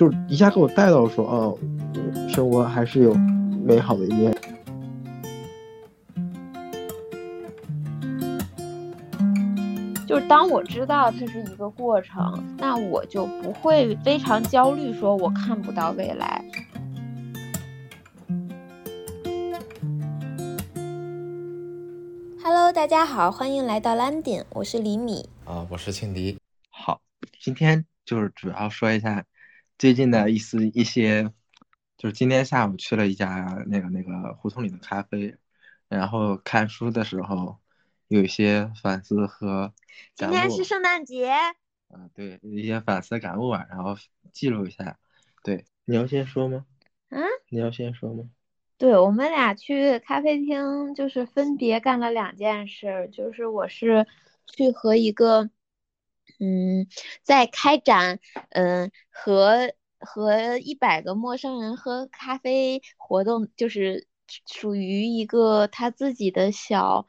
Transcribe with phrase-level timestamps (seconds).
[0.00, 1.58] 就一下给我带到说，哦，
[2.26, 3.12] 生活还是有
[3.62, 4.34] 美好的一面。
[10.08, 16.42] 就是当我知道它是一个过程，那我就不会非常焦虑，说我看不到未来。
[22.42, 26.38] Hello，大家好，欢迎来到 Landing，我是李米啊，我是庆迪。
[26.70, 27.02] 好，
[27.38, 29.22] 今天就是主要说一下
[29.80, 31.32] 最近的一丝一些，
[31.96, 35.34] 就是今天下午去了一家那个那个胡同里的咖啡，
[35.88, 37.58] 然后看书的时候。
[38.08, 39.72] 有一些反思和
[40.16, 41.30] 今天是圣诞节，
[41.90, 43.96] 嗯，对，一些反思感悟啊，然后
[44.32, 44.98] 记录一下。
[45.44, 46.66] 对，你要先说吗？
[47.10, 48.24] 嗯，你要先说吗？
[48.78, 54.04] 对，我们俩去咖啡厅，就是分别干了两件事，就是我是
[54.44, 55.48] 去和一个，
[56.40, 56.88] 嗯，
[57.22, 58.18] 在开展，
[58.50, 64.08] 嗯，和和一百个陌生人喝咖啡活动，就是
[64.46, 67.06] 属于一个他自己的小。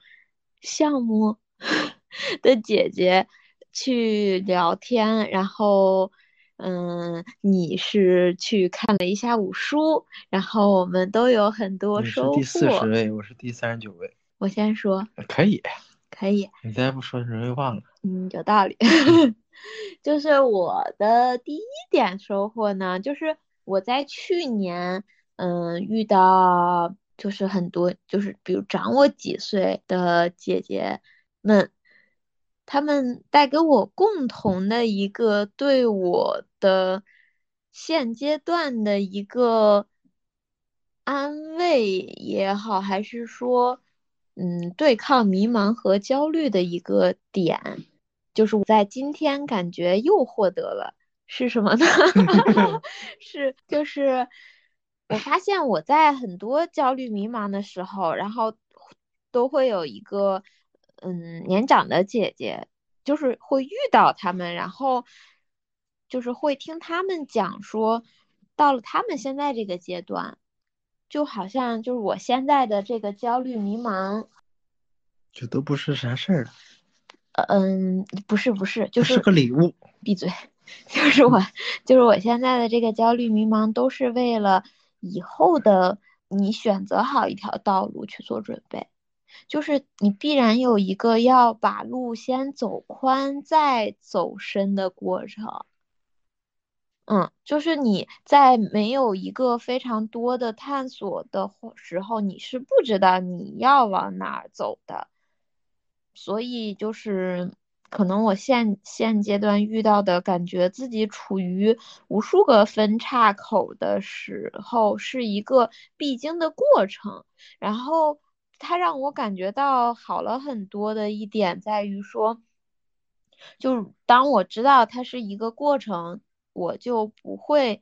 [0.64, 1.38] 项目
[2.44, 3.28] 的姐姐
[3.74, 6.12] 去聊天，然后，
[6.58, 12.34] 嗯，你是去看了一下午书，然后我们都有很多收获。
[12.36, 14.14] 是第四十位，我是第三十九位。
[14.38, 15.08] 我先说。
[15.28, 15.64] 可以。
[16.22, 16.48] 可以。
[16.64, 17.82] 你再不说，容易忘了。
[18.04, 18.78] 嗯，有道理。
[20.04, 25.04] 就是我的第一点收获呢，就是我在去年，
[25.38, 26.96] 嗯，遇到。
[27.18, 31.02] 就是很多，就是比如长我几岁的姐姐
[31.42, 31.72] 们，
[32.66, 37.04] 她们带给我共同的一个对我的
[37.72, 39.88] 现阶段的一个
[41.04, 43.80] 安慰也好，还是说，
[44.36, 47.60] 嗯，对抗迷茫和焦虑的一个点，
[48.34, 50.94] 就是我在今天感觉又获得了
[51.28, 51.86] 是什么呢？
[53.20, 54.28] 是就是。
[55.10, 58.56] 我发现我在很多焦虑迷茫的时候，然后
[59.30, 60.42] 都会有一个
[61.02, 62.70] 嗯年长的姐姐，
[63.04, 65.04] 就是会遇到他们，然后
[66.08, 68.04] 就是会听他们讲说，
[68.56, 70.38] 到了他们现在这个阶段，
[71.12, 74.28] 就好像就是我现在的这个焦虑迷茫，
[75.34, 76.48] 这都不是啥事儿
[77.34, 79.76] 嗯，不是不是，就是个礼物。
[80.04, 80.30] 闭嘴，
[80.88, 81.40] 就是我
[81.86, 84.64] 就是我现在的这个焦虑迷茫都是为了。
[85.04, 85.98] 以后的
[86.30, 88.88] 你选择好一条道路去做准备，
[89.48, 95.66] 就是你必然有一个要把路先走宽再走深的过程。
[97.06, 105.08] 嗯，就是你在没有一个非常多的探索的时候，你是不知道你要往哪儿走的，
[106.14, 107.52] 所以就是。
[107.92, 117.26] 可能我现现阶段遇到的感觉，自己处于无数个分岔口的时候，是一个必经的过程。
[117.60, 118.22] 然后
[118.60, 122.42] 它让我感觉到好了很多的一点在于说，
[123.60, 126.22] 就当我知道它是一个过程，
[126.54, 127.82] 我就不会，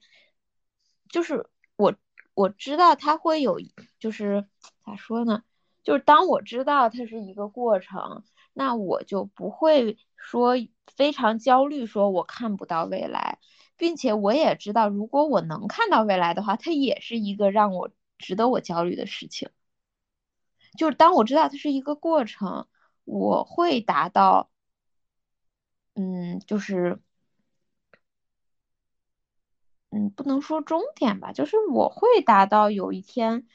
[1.09, 1.95] 就是我
[2.33, 3.59] 我知道它会有，
[3.99, 4.47] 就是
[4.85, 5.43] 咋说呢？
[5.83, 8.23] 就是当我知道它是一个过程。
[8.53, 10.55] 那我就不会说
[10.87, 13.39] 非常焦虑，说我看不到未来，
[13.77, 19.49] 并且我也知道，如果我能看到未来的话，它也是一个让我值得我焦虑的事情。
[20.77, 22.67] 就是当我知道它是一个过程，
[23.05, 24.49] 我会达到，
[25.95, 26.99] 嗯，就是，
[29.91, 33.45] 嗯，不能说终点吧，就是我会达到有一天。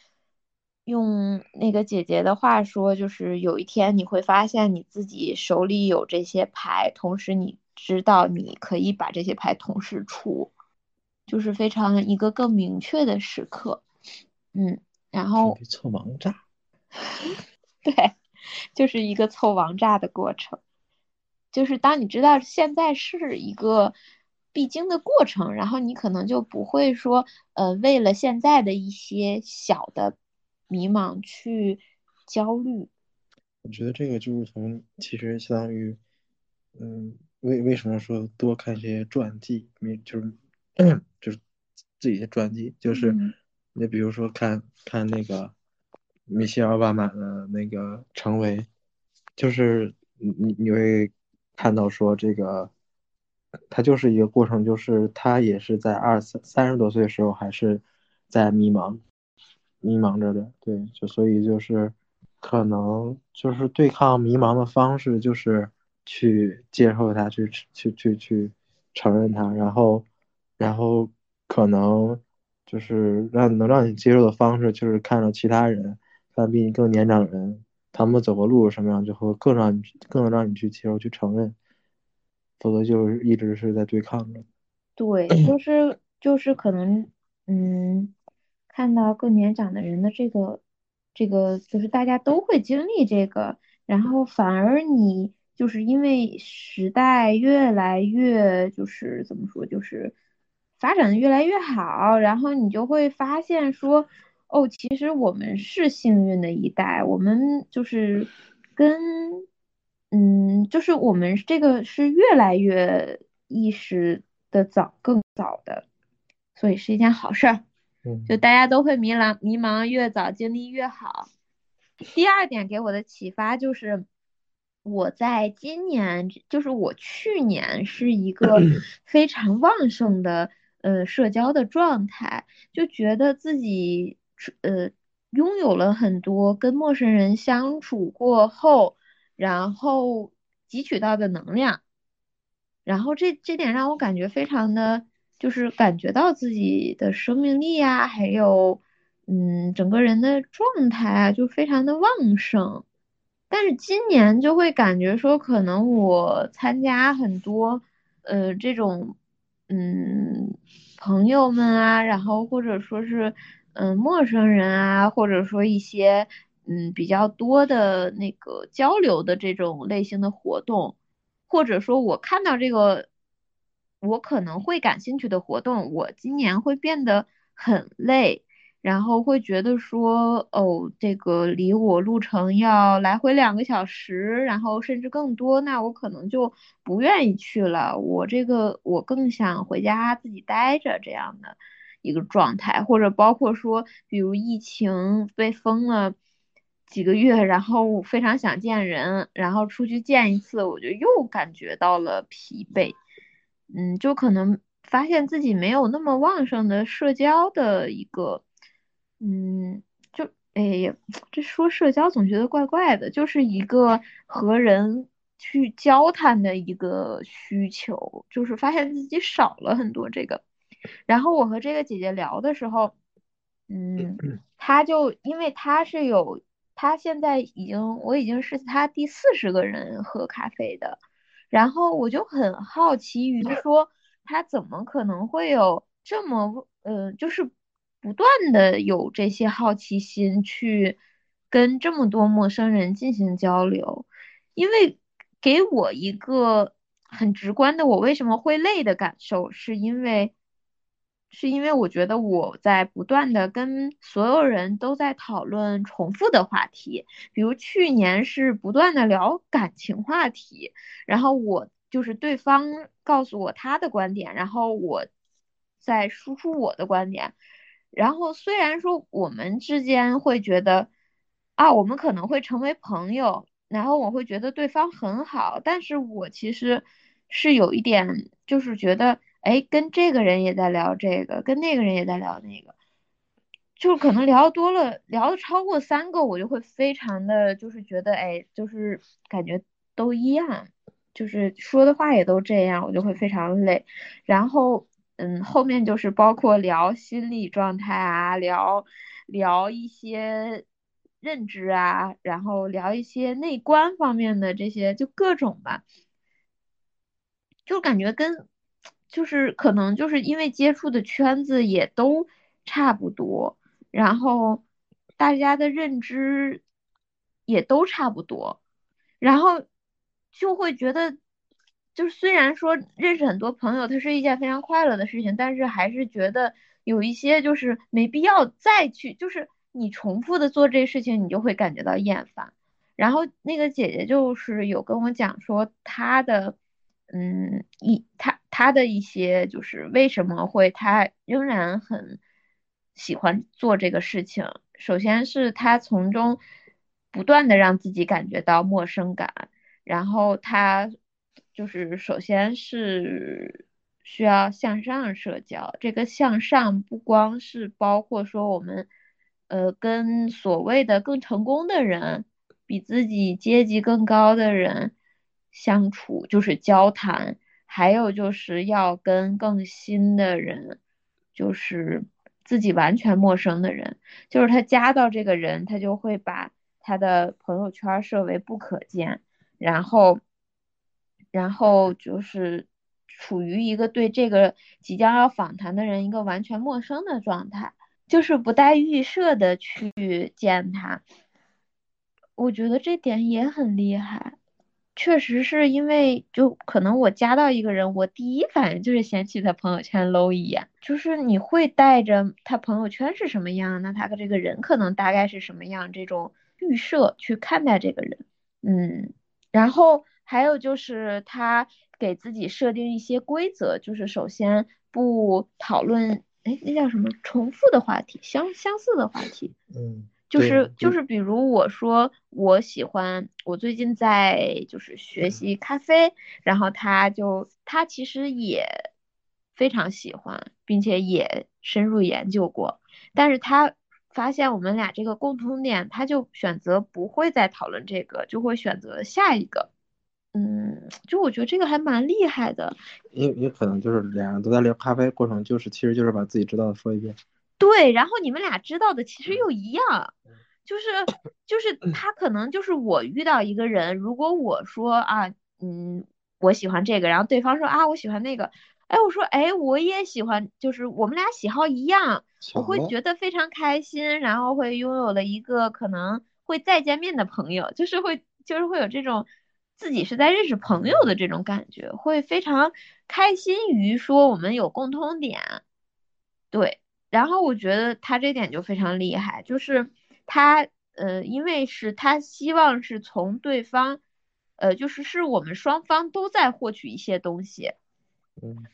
[0.87, 10.53] 用那个姐姐的话说，就是有一天你会发现你自己手里有这些牌，同时你知道你可以把这些牌同时出，
[11.25, 13.83] 就是非常一个更明确的时刻。
[14.53, 16.43] 嗯，然后凑王炸，
[17.83, 17.95] 对，
[18.75, 20.59] 就是一个凑王炸的过程。
[21.51, 23.95] 就是当你知道现在是一个
[24.55, 30.17] 必经的过程，然后你可能就不会说，呃，为了现在的一些小的。
[30.67, 31.79] 迷茫去
[32.27, 32.89] 焦虑，
[33.63, 35.97] 我觉得这个就是从其实相当于，
[36.81, 40.33] 嗯，为为什么说多看一些传记，没就是
[41.21, 41.39] 就是
[42.01, 43.15] 自己的传记，就是
[43.75, 45.55] 你比如说看看那个
[46.25, 48.67] 米歇尔·奥巴马的那个成为，
[49.37, 51.13] 就是你你会
[51.55, 52.73] 看到说这个，
[53.71, 57.81] 他就是一个过程，就是他也是在二三三十多岁的时候还是
[58.29, 58.99] 在迷茫。
[59.81, 61.93] 迷茫着的，对，就所以就是
[62.41, 65.69] 可能就是对抗迷茫的方式，就是
[66.07, 68.51] 去接受它，去去去去
[68.95, 70.03] 承认它，然后
[70.57, 71.11] 然后
[71.47, 72.19] 可能
[72.65, 75.99] 就是让能让你接受的方式，就是看到其他人，
[76.35, 77.63] 看比你更年长的人，
[77.93, 81.55] 他们走的路什么样，就会更让你更能让你去接受、去承认，
[82.65, 84.43] 否则就是一直是在对抗着。
[84.95, 87.11] 对，就是就是可能，
[87.47, 88.15] 嗯，
[88.69, 90.63] 看到更年长的人的这个
[91.13, 100.15] 这个，就是大家都会经历这个，然后反而你就是因为时代越来越就是怎么说，就是
[100.79, 104.09] 发展的越来越好，然后你就会发现说，
[104.49, 108.27] 哦，其实我们是幸运的一代，我们就是
[108.75, 108.99] 跟，
[110.15, 114.23] 嗯，就是我们这个是越来越意识。
[114.55, 115.89] 的早更早的，
[116.55, 117.65] 所以是一件好事儿。
[118.05, 121.29] 嗯，就大家都会迷茫，迷茫越早经历越好。
[122.15, 124.05] 第二点给我的启发就是，
[124.85, 128.61] 我在今年，就是我去年是一个
[129.05, 130.51] 非常旺盛的
[130.83, 134.19] 呃社交的状态，就觉得自己
[134.61, 134.91] 呃
[135.31, 138.97] 拥有了很多跟陌生人相处过后，
[139.37, 140.33] 然后
[140.71, 141.81] 汲取到的能量。
[142.85, 145.07] 然后这这点让我感觉非常的，
[145.39, 148.83] 就是感觉到自己的生命力啊，还有，
[149.27, 152.85] 嗯，整个人的状态啊，就非常的旺盛。
[153.49, 157.81] 但是今年就会感觉说，可能我参加很多，
[158.23, 159.17] 呃，这种，
[159.69, 160.55] 嗯，
[160.99, 163.35] 朋友们啊，然后或者说是，
[163.75, 166.27] 嗯，陌生人啊，或者说一些，
[166.67, 170.97] 嗯，比较多的那个交流的这种类型的活动。
[171.47, 173.09] 或者说，我看到这个，
[174.01, 178.45] 我可能会感兴趣的活动，我今年会变得很累，
[178.81, 186.53] 然后会觉得说，哦，这个离我路程要来回两个小时，然后甚至更多，那我可能就
[186.83, 187.99] 不愿意去了。
[187.99, 191.57] 我这个，我更想回家自己待着这样的
[192.03, 196.15] 一个状态，或者包括说，比如疫情被封了。
[196.95, 202.95] 几个月，然后非常想见人，然后出去见一次，我就又感觉到了疲惫。
[203.75, 208.45] 嗯，就可能发现自己没有那么旺盛的社交的一个，
[209.19, 209.83] 嗯，
[210.13, 210.95] 就哎呀，
[211.33, 220.45] 这说社交总觉得怪怪的，就是一个和人去交谈的一个需求，就是发现自己少了很多这个。
[221.07, 222.95] 然后我和这个姐姐聊的时候，
[223.67, 224.17] 嗯，
[224.57, 226.41] 她就因为她是有。
[226.75, 230.99] 他现在已经，我已经是他第四十个人喝咖啡的，
[231.49, 233.89] 然后我就很好奇于说，
[234.25, 237.51] 他怎么可能会有这么，呃，就是
[238.01, 240.99] 不断的有这些好奇心去
[241.51, 244.07] 跟这么多陌生人进行交流，
[244.55, 244.99] 因为
[245.41, 250.35] 给我一个很直观的我为什么会累的感受，是因为。
[251.35, 260.73] 是因为我觉得我在不断的跟所有人都在讨论重复的话题，比如去年是不断的聊感情话题，
[261.07, 262.65] 然后我就是对方
[263.03, 265.07] 告诉我他的观点，然后我
[265.81, 267.35] 在输出我的观点，
[267.91, 270.89] 然后虽然说我们之间会觉得
[271.57, 276.85] 啊，我们可能会成为朋友，然后我会觉得对方很好，但是我其实
[277.29, 279.19] 是有一点就是觉得。
[279.45, 282.75] 哎，跟这个人也在聊这个，跟那个人也在聊那个，
[283.77, 289.63] 就是可能聊多了，聊的超过三个，我就会非常的就是觉得，哎，就是感觉
[289.95, 290.67] 都一样，
[291.13, 293.85] 就是说的话也都这样，我就会非常累。
[294.25, 294.87] 然后，
[295.17, 298.85] 嗯，后面就是包括聊心理状态啊，聊
[299.27, 300.65] 聊一些
[301.21, 305.85] 认知啊，然后聊一些内观方面的这些，就各种吧，
[307.67, 308.49] 就感觉跟。
[309.15, 312.27] 就是可能就是因为接触的圈子也都
[312.65, 313.57] 差不多，
[313.93, 314.65] 然后
[315.17, 316.65] 大家的认知
[317.45, 318.61] 也都差不多，
[319.21, 319.65] 然后
[320.33, 321.17] 就会觉得，
[321.95, 326.53] 就是虽然说认识很多朋友，它是一件非常快乐的事情，但是还是觉得
[326.83, 332.53] 有一些就是没必要再去，就是你重复的做这事情，你就会感觉到厌烦。
[332.97, 336.59] 然后那个姐姐就是有跟我讲说她的。
[337.13, 342.21] 嗯，一她他的一些就是为什么会他仍然很
[342.95, 344.47] 喜欢做这个事情。
[344.79, 346.39] 首先是他从中
[347.11, 349.51] 不断的让自己感觉到陌生感，
[349.83, 350.89] 然后他
[351.53, 353.67] 就是首先是
[354.05, 355.75] 需要向上社交。
[355.81, 358.89] 这个向上不光是包括说我们
[359.49, 362.25] 呃跟所谓的更成功的人，
[362.67, 364.95] 比自己阶级更高的人。
[365.51, 367.39] 相处就是交谈，
[367.77, 370.79] 还有就是要跟更新的人
[371.33, 372.05] 就是
[372.45, 373.99] 自己完全陌生的人，
[374.31, 379.23] 就是他加到这个人，他就会把他的朋友圈设为不可见，
[379.59, 380.21] 然后，
[381.33, 382.69] 然后就是
[383.09, 387.73] 处于一个对这个即将要访谈的人一个完全陌生的状态，
[388.07, 391.03] 就是不带预设的去见他。
[392.37, 394.39] 我觉得这点也很厉害。
[394.97, 408.25] 确实是因为，就可能我加到一个人，我第一反应就是先去他朋友圈搂一眼，就是你会带着他朋友圈是什么样，那他的这个人可能大概是什么样这种预设去看待这个人，
[408.63, 409.13] 嗯，
[409.51, 411.67] 然后还有就是他
[411.99, 417.11] 给自己设定一些规则，就是首先不讨论，哎，那叫什么？
[417.25, 420.09] 重复的话题，相相似的话题，嗯。
[420.29, 426.13] 就是就是，比如我说我喜欢，我最近在就是学习咖啡，
[426.43, 428.67] 然后他就他其实也
[429.55, 432.81] 非常喜欢，并且也深入研究过，
[433.15, 433.75] 但是他
[434.11, 439.71] 发现我们俩这个共同点，他就选择不会再讨论这个，就会选择下一个。
[440.33, 442.77] 嗯，就我觉得这个还蛮厉害的。
[443.13, 447.15] 也也可能就是俩人都在聊咖啡过程，就是其实就是把自己知道的说一遍。
[447.59, 450.15] 对，然后你们俩知道的其实又一样，
[450.65, 450.85] 就是
[451.47, 455.29] 就是他可能就是我遇到一个人，如果我说啊，
[455.61, 456.05] 嗯，
[456.39, 458.51] 我喜欢这个，然后对方说啊，我喜欢那个，
[458.89, 469.27] 哎，我说哎，我也喜欢，就是我们俩喜好一样，我会觉得非常开心，然后会拥有了一个可能会再见面的朋友，就是会就是会有这种
[469.77, 472.73] 自己是在认识朋友的这种感觉，会非常
[473.07, 475.41] 开心于说我们有共通点，
[476.51, 476.81] 对。
[477.15, 479.89] 然后我觉得他这点就非常厉害，就是
[480.27, 480.67] 他
[480.97, 484.01] 呃，因为是他希望是从对方，
[484.57, 487.75] 呃，就是是我们双方都在获取一些东西，
[488.43, 488.65] 嗯，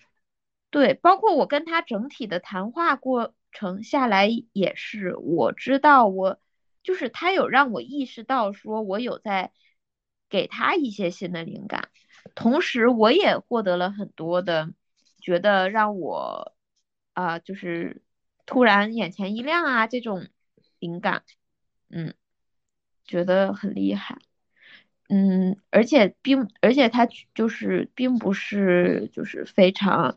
[0.71, 6.41] 对，包括我跟他整体的谈话过程下来也是，我知道我
[6.83, 9.53] 就是他有让我意识到说我有在
[10.31, 11.91] 给他一些新的灵感，
[12.35, 14.73] 同时我也获得了很多的
[15.21, 16.55] 觉得让我
[17.13, 18.01] 啊就是。
[18.51, 20.27] 突然眼前一亮啊，这种
[20.81, 21.23] 灵感，
[21.89, 22.15] 嗯，
[23.05, 24.19] 觉得很厉害，
[25.09, 30.17] 嗯，而且并而且他就是并不是就是非常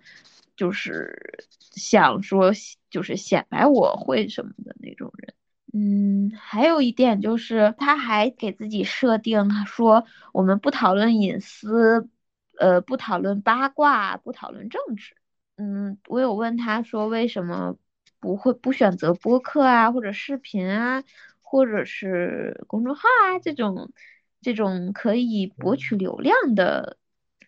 [0.55, 2.51] 就是想说
[2.89, 5.35] 就是显摆我会什么的那种人，
[5.71, 12.09] 嗯，还有一点就是他还给自己设定说我们不讨论隐私，
[12.57, 15.15] 呃，不讨论八卦，不讨论政治，
[15.57, 17.77] 嗯，我有问他说为什么。
[18.23, 21.03] 不会不选择播客啊，或者视频啊，
[21.41, 23.91] 或者是公众号啊这种
[24.41, 26.95] 这种可以博取流量的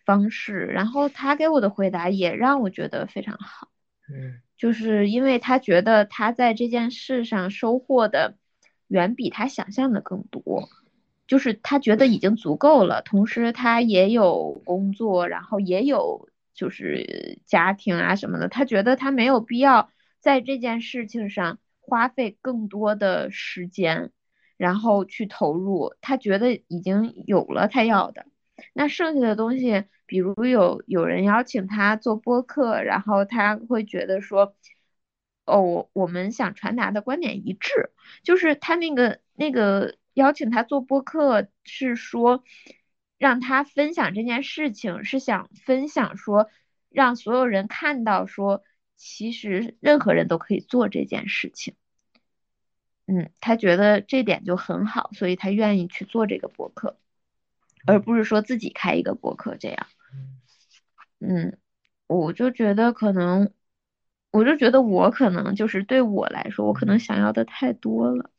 [0.04, 0.66] 方式。
[0.66, 3.68] 然后他给我的回答也让我觉得非常好，
[4.12, 8.36] 嗯，就是因为他觉得他在这件事上收获的
[8.88, 10.68] 远比他想象的更多，
[11.26, 13.00] 就是他觉得已经足够了。
[13.00, 19.88] 同时他也有工作，然后也有就是家庭啊什么的，他觉得他没有必要。
[20.20, 24.10] 在这件事情上花费更多的时间，
[24.56, 28.26] 然后去投入，他觉得已经有了他要的，
[28.72, 34.56] 那剩下的东西，比如有有人邀请他做播客，然后他会觉得说，
[35.44, 37.90] 哦，我我们想传达的观点一致，
[38.24, 42.42] 就是他那个那个邀请他做播客是说，
[43.16, 46.48] 让他分享这件事情，是想分享说，
[46.90, 48.64] 让所有人看到说。
[48.96, 51.74] 其实任何人都可以做这件事情，
[53.06, 56.98] 嗯，他觉得这点就很好，所以他愿意去做这个博客，
[57.86, 59.86] 而不是说自己开一个博客这样。
[61.20, 61.58] 嗯，
[62.06, 63.52] 我就觉得可能，
[64.30, 68.30] 我就觉得我可能就是对我来说，我可能想要的太多了。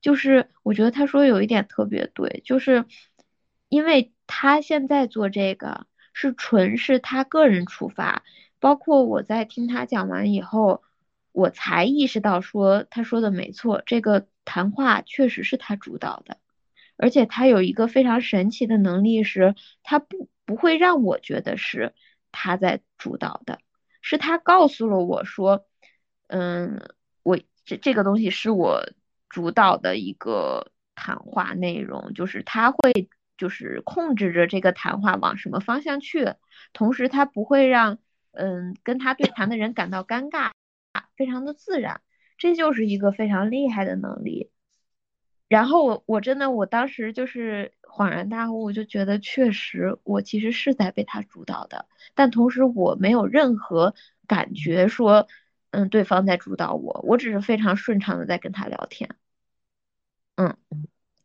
[0.00, 2.86] 就是我觉得他说有一点特别对，就是
[3.68, 8.24] 因为他现在做这个是纯是他个人出发。
[8.60, 10.82] 包括我在听他讲完以后，
[11.32, 16.38] 我才意识到说他说的没错，这个谈话确实是他主导的，
[16.96, 21.94] 而且他有一个非常神奇的能力，是他不不会让我觉得是
[22.32, 23.60] 他在主导的，
[24.02, 25.64] 是他告诉了我说，
[26.26, 26.82] 嗯，
[27.22, 28.82] 我这这个东西是我
[29.28, 36.34] 主导的一个谈话内容，就是他会就是控制着这个谈话往什么方向去，
[36.72, 37.98] 同时他不会让。
[38.32, 40.52] 嗯，跟他对谈的人感到尴尬，
[41.16, 42.00] 非常的自然，
[42.36, 44.50] 这就是一个非常厉害的能力。
[45.48, 53.94] 然后我我真的我当时就是恍然大悟，我就觉得确实我其实是在被他主导的，但同时我没有任何
[54.26, 55.26] 感觉说
[55.70, 59.08] 嗯，对方在主导我，我只是非常顺畅的在跟他聊天。
[60.36, 60.56] 嗯，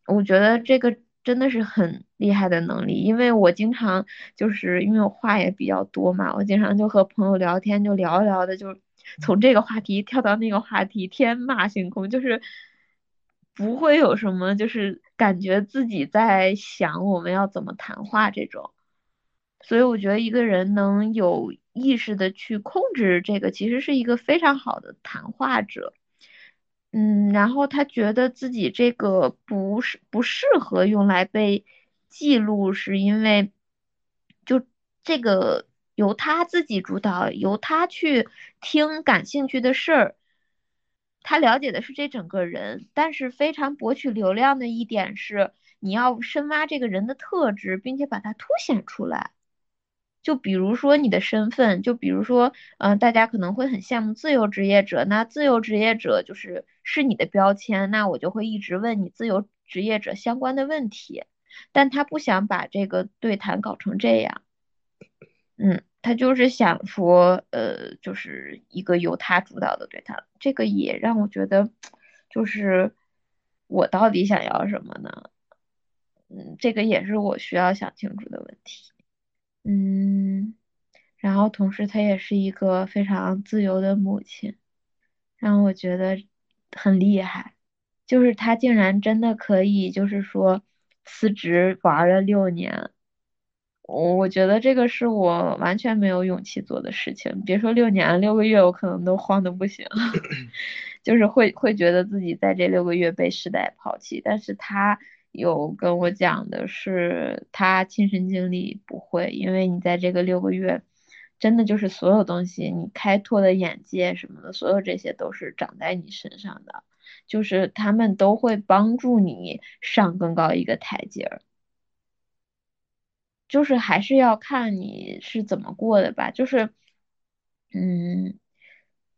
[0.08, 8.76] 我觉得这个真的是很厉害的能力，因为我经常就是因为我话也比较多嘛，我经常就和朋友聊天，就聊一聊的就
[9.22, 12.42] 从这个话题跳到那个话题，天马行空，就是
[13.56, 18.72] 不会有什么就是感觉自己在想我们要怎么谈话这种。
[19.62, 25.94] 所以我觉得一个人能有意识的去控制这个，其实是一个非常好的谈话者。
[26.96, 31.66] 嗯，然后他觉得自己这个不是不适合用来被
[32.08, 33.52] 记录，是因为
[34.46, 34.66] 就
[35.04, 38.30] 这个由他自己主导，由他去
[38.62, 40.16] 听感兴趣的事儿，
[41.24, 49.32] 他了解的是这整个人，但是非常博取流量的一点是，你要深挖这个人的特质，并且把它凸显出来。
[50.24, 61.26] 就比如说你的身份，就比如说，嗯，大家可能会很羡慕自由职业者，那自由职业者就是是你的标签，那我就会一直问你自由职业者相关的问题，
[61.74, 64.42] 但他不想把这个对谈搞成这样，
[65.58, 71.70] 嗯，他就是想说，呃，就是一个由他主导的对谈，这个也让我觉得，
[72.30, 72.94] 就是
[73.68, 75.30] 我到底想要什么呢？
[76.30, 78.93] 嗯，这个也是我需要想清楚的问题。
[79.66, 80.56] 嗯，
[81.18, 84.58] 然后同时她也是一个非常自由的母亲，
[85.38, 86.22] 让我觉得
[86.72, 87.54] 很厉害。
[88.06, 90.64] 就是她竟然真的可以，就是说
[91.06, 92.92] 辞职玩了六年，
[93.84, 97.42] 我我觉得这个是我完全没有勇气做的事情。
[97.46, 99.88] 别说六年，六个月我可能都慌的不行，
[101.04, 104.22] 就是会会觉得自己在这六个月被时代抛弃。
[104.24, 105.00] 但是她。
[105.34, 110.84] 有跟我讲的是他亲身经历不会，因为你在这个六个月，
[111.40, 116.84] 真的就是所有东西，你开拓的眼界什么的，所有这些都是长在你身上的，
[117.26, 121.42] 就是他们都会帮助你上更高一个台阶儿，
[123.48, 126.70] 就是还是要看你是怎么过的吧，就是，
[127.74, 128.38] 嗯，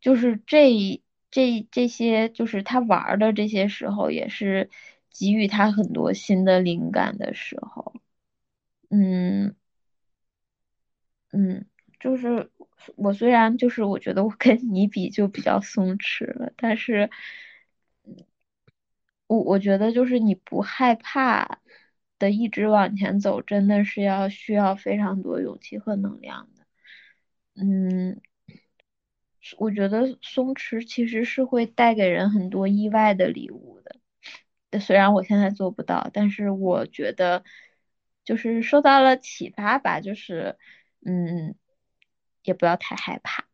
[0.00, 4.70] 就是这这这些，就是他玩的这些时候也是。
[5.18, 7.94] 给予他很多新的灵感的时候，
[8.90, 9.56] 嗯
[11.32, 11.66] 嗯，
[12.00, 12.50] 就是
[12.96, 17.10] 我虽然就是我觉得我跟你比就比较松弛了，但是，
[19.26, 21.60] 我我觉得就是你不害怕
[22.18, 26.64] 的一直往前走，真的是要需要非常多勇气和能量的。
[27.54, 28.20] 嗯，
[29.58, 33.95] 我觉得松弛其实是会带给人很多意外的礼物的。
[34.80, 37.44] 虽然我现在做不到，但是我觉得
[38.24, 40.56] 就是受到了启发吧，就是
[41.04, 41.54] 嗯，
[42.42, 43.46] 也不要太害怕。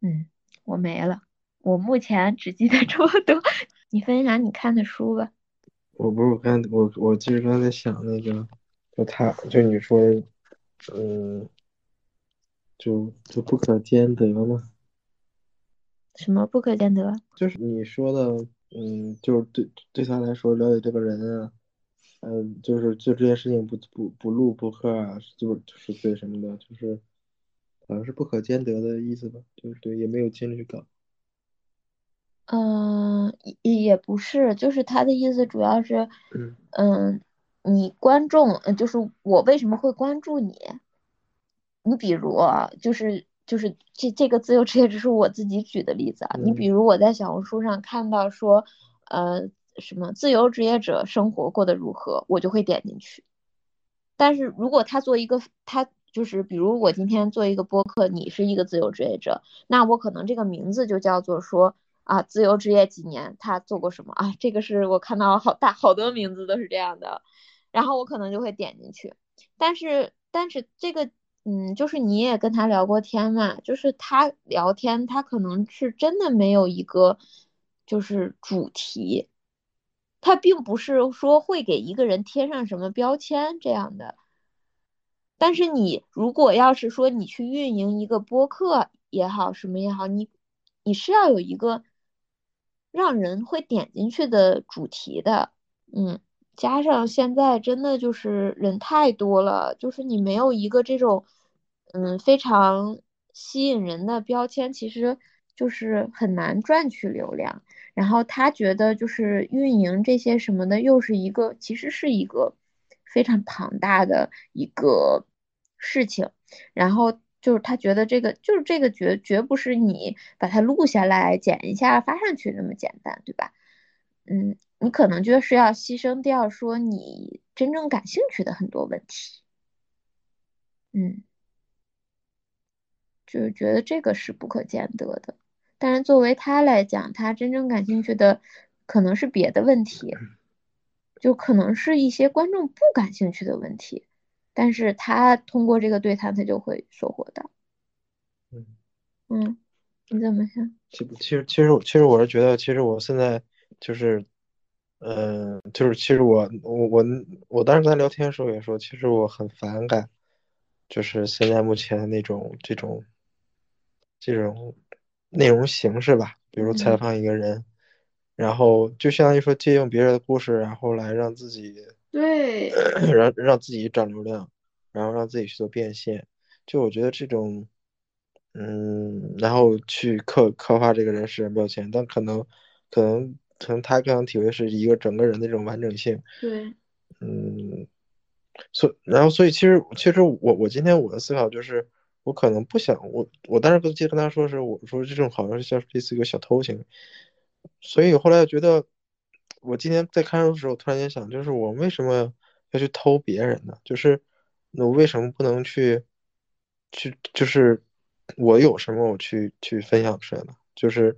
[0.00, 0.26] 嗯，
[0.64, 1.22] 我没了，
[1.60, 3.40] 我目前只记得这么多。
[3.90, 5.32] 你分享你看的书吧。
[5.92, 8.46] 我不是我刚我我其实刚才想那个，
[8.96, 9.98] 就他就你说，
[10.94, 11.48] 嗯，
[12.76, 14.70] 就就不可兼得嘛。
[16.16, 17.14] 什么不可兼得？
[17.36, 18.46] 就是你说的。
[18.78, 21.52] 嗯，就是对对他来说，了解这个人啊，
[22.20, 27.00] 嗯，就是就这件事情不不不录播客啊，就是就是对什么的，就是
[27.88, 30.84] 好像是不可兼得的意思吧，就是对，也没有精力去搞。
[32.44, 36.10] 嗯，也也不是，就是他的意思主要是，
[36.72, 37.22] 嗯，
[37.62, 40.54] 你观众，嗯，就是我为什么会关注你？
[41.82, 43.24] 你比如啊，就是。
[43.46, 48.64] 就是这这个自由职业只是我自己举的例子啊，你比如我在小红书上看到说，
[49.04, 53.22] 呃，什么自由职业者生活过得如何，我就会点进去。
[54.16, 64.34] 但是如果他做一个，他就是比如我今天做一个播客，你是一个自由职业者，那我可能这个名字就叫做说啊，自由职业几年，他做过什么啊？
[64.40, 67.22] 这个是我看到好大好多名字都是这样的，
[67.70, 69.14] 然后我可能就会点进去。
[69.56, 71.10] 但是但是这个。
[71.48, 77.18] 嗯，就是你也跟他聊过天嘛，就是他聊天，他可能是真的没有一个
[77.86, 79.28] 就是主题，
[80.20, 84.16] 他并不是说会给一个人贴上什么标签这样的。
[85.38, 90.28] 但是你如果要是说你去运营一个播客也好，什么也好，你
[90.82, 91.84] 你是要有一个
[92.90, 95.50] 让人会点进去的主题的，
[95.94, 96.18] 嗯。
[96.56, 101.26] 加上现在真的就是人太多了，就是你没有一个这种，
[101.96, 102.98] 嗯，非常
[103.32, 105.16] 吸引人的标签，其实
[105.54, 107.62] 就是很难赚取流量。
[107.94, 112.54] 然后他觉得就是运营这些什么的，又是一个其实是一个
[113.04, 115.26] 非常庞大的一个
[115.78, 116.30] 事情。
[116.74, 123.52] 然后就是他觉得这个就是这个绝绝不是你把它录下来剪一下发上去那么简单，对吧？
[124.26, 129.40] 嗯，你可能就是要牺牲掉说你真正感兴趣的很多问题，
[130.92, 131.22] 嗯，
[133.26, 135.36] 就是觉得这个是不可见得的。
[135.78, 138.40] 但是作为他来讲，他真正感兴趣的
[138.86, 140.16] 可能是别的问题，
[141.20, 144.06] 就可能是一些观众不感兴趣的问题。
[144.54, 147.50] 但是他通过这个对谈，他就会收获到。
[148.52, 148.66] 嗯
[149.28, 149.58] 嗯，
[150.08, 150.74] 你怎么想？
[150.88, 153.42] 其其实其实其实我是觉得，其实我现在
[153.80, 154.24] 就是，
[155.00, 157.04] 嗯，就是其实我我我
[157.48, 160.08] 我当时跟他聊天的时候也说，其实我很反感，
[160.88, 163.04] 就是现在目前的那种这种
[164.34, 164.74] 这种
[165.30, 167.64] 内容形式吧，比如采访一个人，
[168.34, 171.74] 然后就相当于说借用别人的故事，然后来让自己。
[172.10, 172.70] 对，
[173.12, 174.50] 让让自己涨流量，
[174.90, 176.26] 然后让自己去做变现，
[176.64, 177.68] 就我觉得这种，
[178.54, 182.46] 嗯，然后去刻刻画这个人是人标签，但可能，
[182.90, 186.22] 可能可能他更想体会是一个整个人的这种完整性。
[186.40, 186.74] 对，
[187.20, 187.86] 嗯，
[188.72, 191.86] 所然后所以其实其实我我今天我的思考就是，
[192.26, 196.84] 我可能不想我我当时跟记得跟他说是我说这种好像是像类似一个小偷行为，
[197.80, 198.84] 所以后来觉得。
[199.62, 202.32] 我今天在看的时候，突然间想，就是我为什么
[202.70, 203.76] 要去偷别人呢？
[203.82, 204.22] 就是
[204.70, 206.04] 那我为什么不能去
[206.92, 207.16] 去？
[207.34, 207.82] 就是
[208.36, 210.54] 我有什么我去去分享出来呢？
[210.76, 211.16] 就是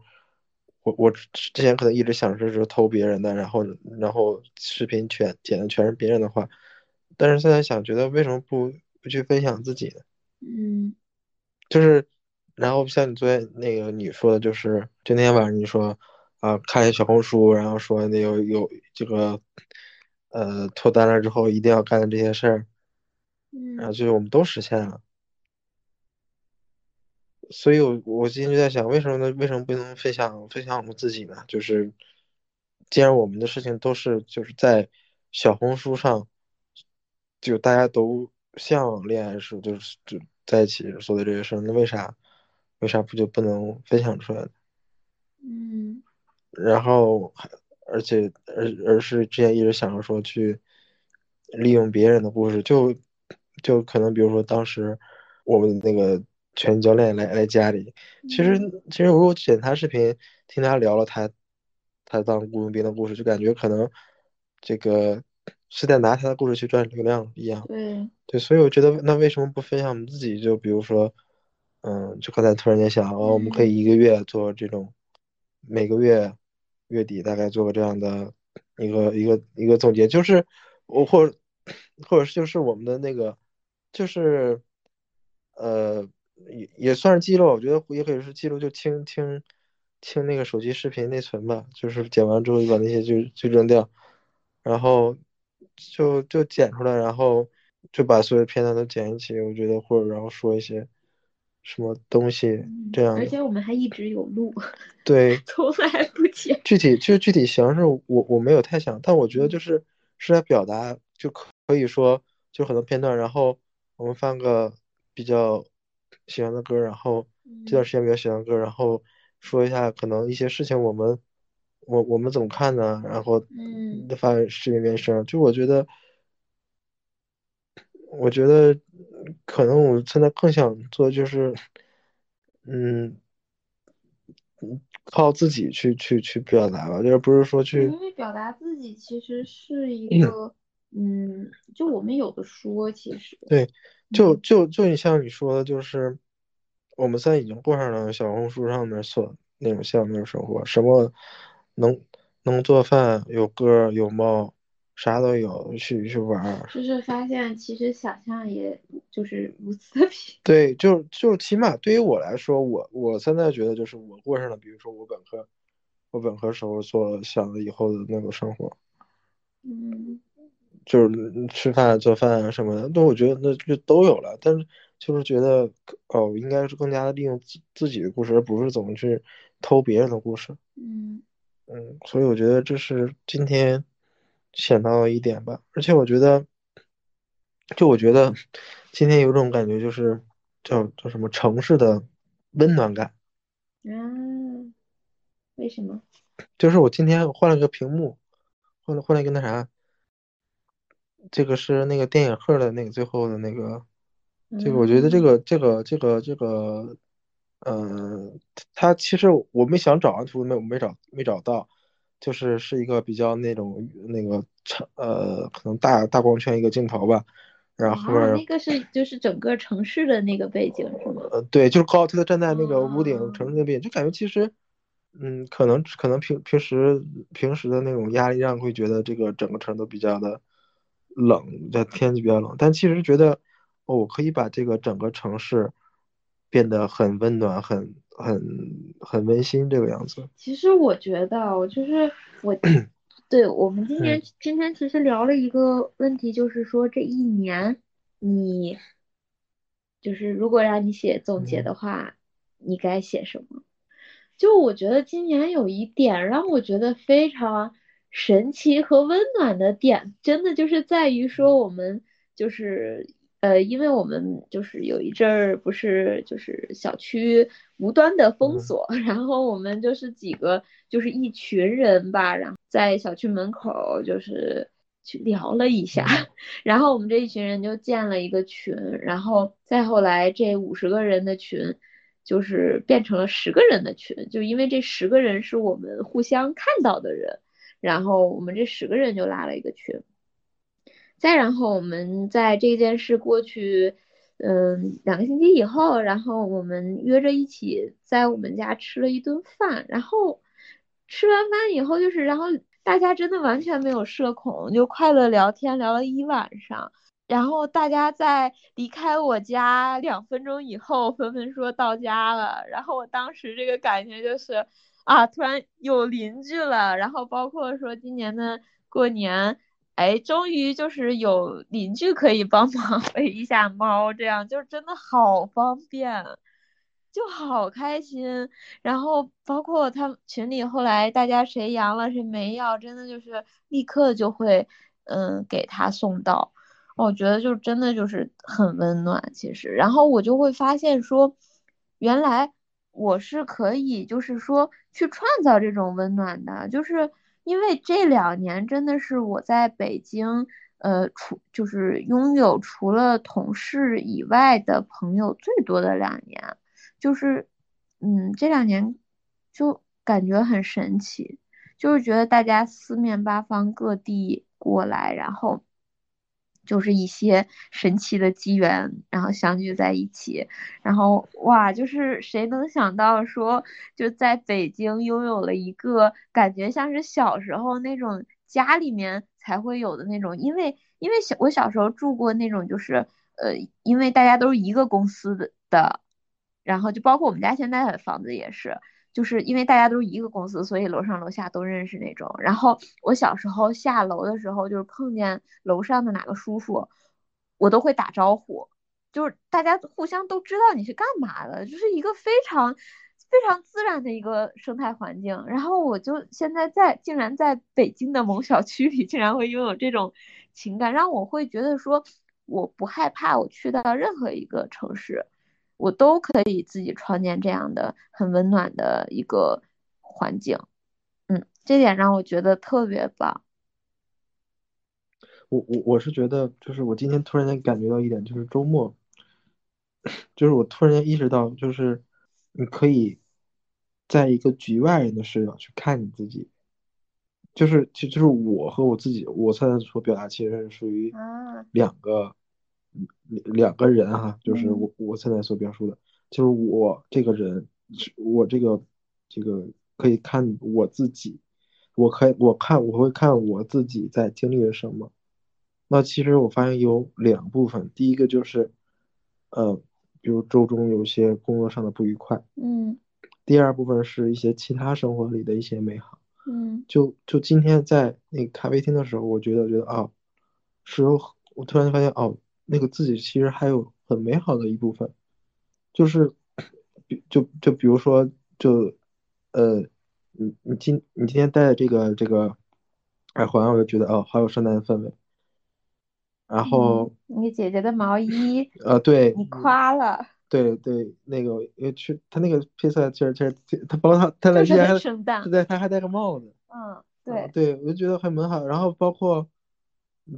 [0.83, 3.67] 我我之前可能一直想着是偷别人的，然后
[3.99, 6.49] 然后视频全剪的全是别人的话，
[7.19, 10.01] 但是现在想，觉得为什么不不去分享自己呢？
[10.41, 10.95] 嗯，
[11.69, 12.09] 就是
[12.55, 15.99] 然后像你昨天那个你说的，就是就那天晚上你说。
[16.41, 19.41] 啊，看小红书，然后说那有有这个，
[20.29, 22.67] 呃，脱单了之后一定要干的这些事儿，
[23.77, 25.03] 然后就是我们都实现了。
[27.51, 29.33] 所以，我我今天就在想，为什么呢？
[29.37, 31.45] 为什么不能分享分享我们自己呢？
[31.49, 31.93] 就是，
[32.89, 34.89] 既然我们的事情都是就是在
[35.33, 36.29] 小红书上，
[37.41, 42.15] 就大家都向往恋爱时就是就在一起做的这些事儿，那为啥
[42.81, 44.49] 为啥不就不能分享出来呢？
[45.43, 46.03] 嗯。
[46.53, 47.33] 然后，
[47.87, 50.59] 而且，而而是之前一直想着说去
[51.59, 52.95] 利用别人的故事，就
[53.63, 54.99] 就可能比如说当时
[55.45, 56.23] 我们那个
[56.57, 57.95] 拳击教练来来家里，
[58.29, 58.59] 其实
[58.91, 60.17] 其实如果剪他视频
[60.49, 61.31] 听他聊了他
[62.05, 63.89] 他当雇佣兵的故事，就感觉可能
[64.61, 65.23] 这个
[65.69, 67.65] 是在拿他的故事去赚流量一样。
[67.67, 70.41] 对对，所以我觉得那为什么不分享我们自己？
[70.41, 71.15] 就比如说，
[71.83, 74.93] 嗯，就刚才突然间想，哦，我们可以一个月做这种
[75.61, 76.33] 每个月。
[76.89, 78.33] 月底大概做个这样的
[78.79, 80.47] 一个一个一个总结，就是
[80.87, 81.31] 我或
[82.09, 83.37] 或者是就是我们的那个，
[83.93, 84.63] 就是
[85.55, 86.09] 呃
[86.51, 89.43] 也也算是记录，我觉得也可以是记录，就清清
[90.01, 93.91] 清那个手机视频内存吧，就是剪完之后就把那些就就扔掉，
[94.63, 95.15] 然后
[95.95, 97.49] 就就剪出来，然后
[97.93, 100.87] 就把所有片段都剪一起，我觉得或者然后说一些。
[101.65, 102.65] 什么东西
[102.95, 103.15] 这样？
[103.15, 104.55] 而且我们还一直有录，
[105.05, 106.59] 对，从来不剪。
[106.65, 109.85] 具体就是具体形式，我我没有太想，但我觉得就是
[110.17, 113.59] 是在表达，就可可以说就很多片段，然后
[113.97, 114.73] 我们放个
[115.13, 115.63] 比较
[116.27, 117.29] 喜欢的歌，然后
[117.67, 119.03] 这段时间比较喜欢歌，然后
[119.41, 121.19] 说一下可能一些事情，我们
[121.89, 123.03] 我我们怎么看呢？
[123.05, 125.87] 然后嗯，发视频变声，就我觉得，
[128.13, 128.79] 我觉得。
[129.45, 131.53] 可能我现在更想做就是，
[132.65, 133.19] 嗯，
[135.05, 137.83] 靠自己去去去表达吧，就是不是说去。
[137.83, 140.55] 因为表达自己其实是一个，
[140.97, 143.37] 嗯，就我们有的说，其实。
[143.49, 143.69] 对，
[144.13, 146.17] 就就就你像你说的，就是
[146.97, 151.13] 我们现在已经过上了小红书上面所那种像那种生活，什么
[151.79, 152.01] 能
[152.43, 154.53] 能做饭，有歌有猫。
[155.01, 158.81] 啥都有，去去玩就是发现，其实想象也
[159.13, 160.35] 就是如此的平。
[160.43, 165.47] 对，就就起码对于我来说，我我现在觉得就是我过上了，比如说我本科，
[166.11, 168.77] 我本科时候所想的以后的那种生活，
[169.63, 170.21] 嗯，
[170.85, 174.37] 就是吃饭、做饭什么的，那我觉得那就都有了。
[174.41, 174.67] 但是
[174.99, 175.71] 就是觉得
[176.09, 179.23] 哦，应该是更加的利用自自己的故事，而不是怎么去
[179.61, 180.57] 偷别人的故事。
[180.75, 181.23] 嗯
[181.71, 183.85] 嗯，所以我觉得这是今天。
[184.55, 186.45] 想到了一点吧，而且我觉得，
[187.77, 188.35] 就我觉得
[188.93, 190.25] 今天有种感觉，就是
[190.65, 192.03] 叫叫什么城市的
[192.53, 193.15] 温暖感。
[193.85, 194.75] 嗯，
[195.55, 196.03] 为什么？
[196.57, 198.19] 就是我今天换了个屏幕，
[198.85, 199.69] 换了换了一个那啥，
[201.31, 203.85] 这个是那个电影《贺》的那个最后的那个
[204.59, 206.97] 这个我觉得这个这个这个这个，
[207.61, 208.39] 嗯，
[208.75, 211.69] 他其实我们想找图，没没找没找到，
[212.21, 217.25] 就是是一个比较那种那个长呃，可能大大光圈一个镜头吧，
[217.77, 221.23] 然后后面那个是就是整个城市的那个背景是吗？
[221.33, 224.53] 呃，对，就是高，他站在那个屋顶城市那边，就感觉其实，
[225.19, 230.41] 嗯，可能可能平平时平时的那种压力让会觉得这个整个城都比较的
[231.17, 233.41] 冷，在天气比较冷，但其实觉得。
[233.91, 235.71] 哦，我可以把这个整个城市
[236.51, 238.41] 变得很温暖，很很
[239.01, 240.29] 很温馨这个样子。
[240.37, 242.11] 其实我觉得，我就是
[242.43, 242.59] 我，
[243.29, 247.83] 对我们今年今天其实聊了一个问题，就是说这一年
[248.19, 248.79] 你
[250.01, 252.17] 就是如果让你写总结的话，
[252.59, 253.63] 你该写什么？
[254.37, 257.75] 就我觉得今年有一点让我觉得非常
[258.11, 262.03] 神奇和温暖的点，真的就是在于说我们
[262.35, 263.15] 就是。
[263.41, 274.71] 呃，因为我们就是有一阵儿不是就是小区无端的封锁， 然后我们就是几个就是一群人吧，然后在小区门口就是
[275.05, 276.05] 去聊了一下，
[276.65, 281.77] 然后我们这一群人就建了一个群，然后再后来这五十个人的群
[282.25, 287.39] 就是变成了十个人的群，就因为这十个人是我们互相看到的人，
[287.81, 290.03] 然后我们这十个人就拉了一个群。
[291.19, 293.97] 再然后，我们在这件事过去，
[294.39, 299.85] 嗯，两个星期以后，然后我们约着一起在我们家吃了一顿饭。
[299.89, 300.41] 然后
[301.09, 302.45] 吃完饭以后，就是然后
[302.85, 306.93] 大家真的完全没有社恐，就快乐聊天聊了一晚上。
[307.27, 312.65] 然后大家在离开我家两分钟以后，纷纷说到家了。
[312.71, 314.65] 然后我当时这个感觉就是
[315.05, 316.97] 啊，突然有邻居了。
[316.97, 319.59] 然后包括说今年的过年。
[319.99, 326.25] 哎，终于就是有邻居可以帮忙喂一下猫，这样就真的好方便，
[327.13, 328.49] 就好开心。
[328.81, 334.69] 然后包括他群里后来大家谁阳了谁没要，真的就是立刻就会
[335.03, 336.53] 嗯给他送到。
[336.95, 339.69] 我觉得就真的就是很温暖，其实。
[339.71, 341.35] 然后我就会发现说，
[341.99, 342.53] 原来
[342.93, 347.11] 我是可以就是说去创造这种温暖的，就是。
[347.49, 356.59] 因为这两年真的是我在北京，呃，除就是拥有除了同事以外的朋友最多的两年，
[357.01, 357.49] 就是，
[358.01, 358.97] 嗯，这两年
[359.51, 361.39] 就感觉很神奇，
[361.79, 365.65] 就是觉得大家四面八方各地过来，然后。
[366.69, 370.47] 就是一些神奇的机缘，然后相聚在一起，
[370.83, 373.65] 然后哇，就是谁能想到说
[373.97, 386.01] 就在北京拥有了一个感觉像是小时候那种家里面才会有的那种，因为因为小我小时候住过那种就是呃，因为大家都是一个公司的，
[386.63, 388.77] 然后就包括我们家现在的房子也是。
[389.13, 392.33] 就是因为大家都是一个公司，所以楼上楼下都认识那种。
[392.39, 396.89] 然后我小时候下楼的时候，就是碰见楼上的哪个叔叔，
[397.57, 398.69] 我都会打招呼，
[399.13, 405.45] 就是大家互相都知道你是干嘛的，就是一个非常非常自然的一个生态环境。
[405.47, 410.13] 然后我就现在在竟然在北京的某小区里，竟然会拥有这种
[410.53, 412.05] 情感，让我会觉得说
[412.47, 415.27] 我不害怕我去到任何一个城市。
[415.79, 419.63] 我都可以自己创建这样的很温暖的一个
[420.01, 420.59] 环境，
[421.29, 423.43] 嗯，这点让我觉得特别棒。
[425.49, 428.95] 我我我是觉得，就是我今天突然间感觉到一点，就是周末，
[430.35, 432.03] 就是我突然间意识到，就是
[432.53, 433.21] 你可以
[434.09, 436.51] 在一个局外人的视角去看你自己，
[437.55, 441.15] 就是其实就是我和我自己，我现在所表达其实是属于
[441.71, 442.35] 两个。
[443.45, 445.99] 两个人哈，就是我我现在所表述的，
[446.31, 447.67] 就是我这个人，
[448.17, 448.83] 我这个
[449.29, 451.39] 这个可以看我自己，
[451.95, 455.13] 我可以我看我会看我自己在经历了什么。
[455.89, 458.71] 那其实我发现有两部分，第一个就是，
[459.51, 459.81] 呃，
[460.21, 462.99] 比如周中有些工作上的不愉快，嗯。
[463.45, 466.85] 第二部分是一些其他生活里的一些美好，嗯。
[466.89, 470.11] 就就今天在那个咖啡厅的时候，我觉得觉得啊，
[470.85, 471.19] 是有
[471.55, 472.37] 我突然发现哦。
[472.71, 475.11] 那个自己其实还有很美好的一部分，
[475.95, 476.35] 就是，
[477.07, 478.93] 比就就比如说，就，
[479.53, 479.81] 呃，
[480.33, 482.55] 你你今你今天戴的这个这个
[483.37, 485.15] 耳环，我就觉得哦，好有圣诞氛围。
[486.47, 494.93] 然后你姐姐的毛衣，呃，对，你夸了，对对，那个因为去他那个配色其实其实他包括他他来之前还
[495.51, 498.67] 对，他还戴个帽子，嗯，对对，我就觉得很美好。
[498.67, 499.49] 然后包括。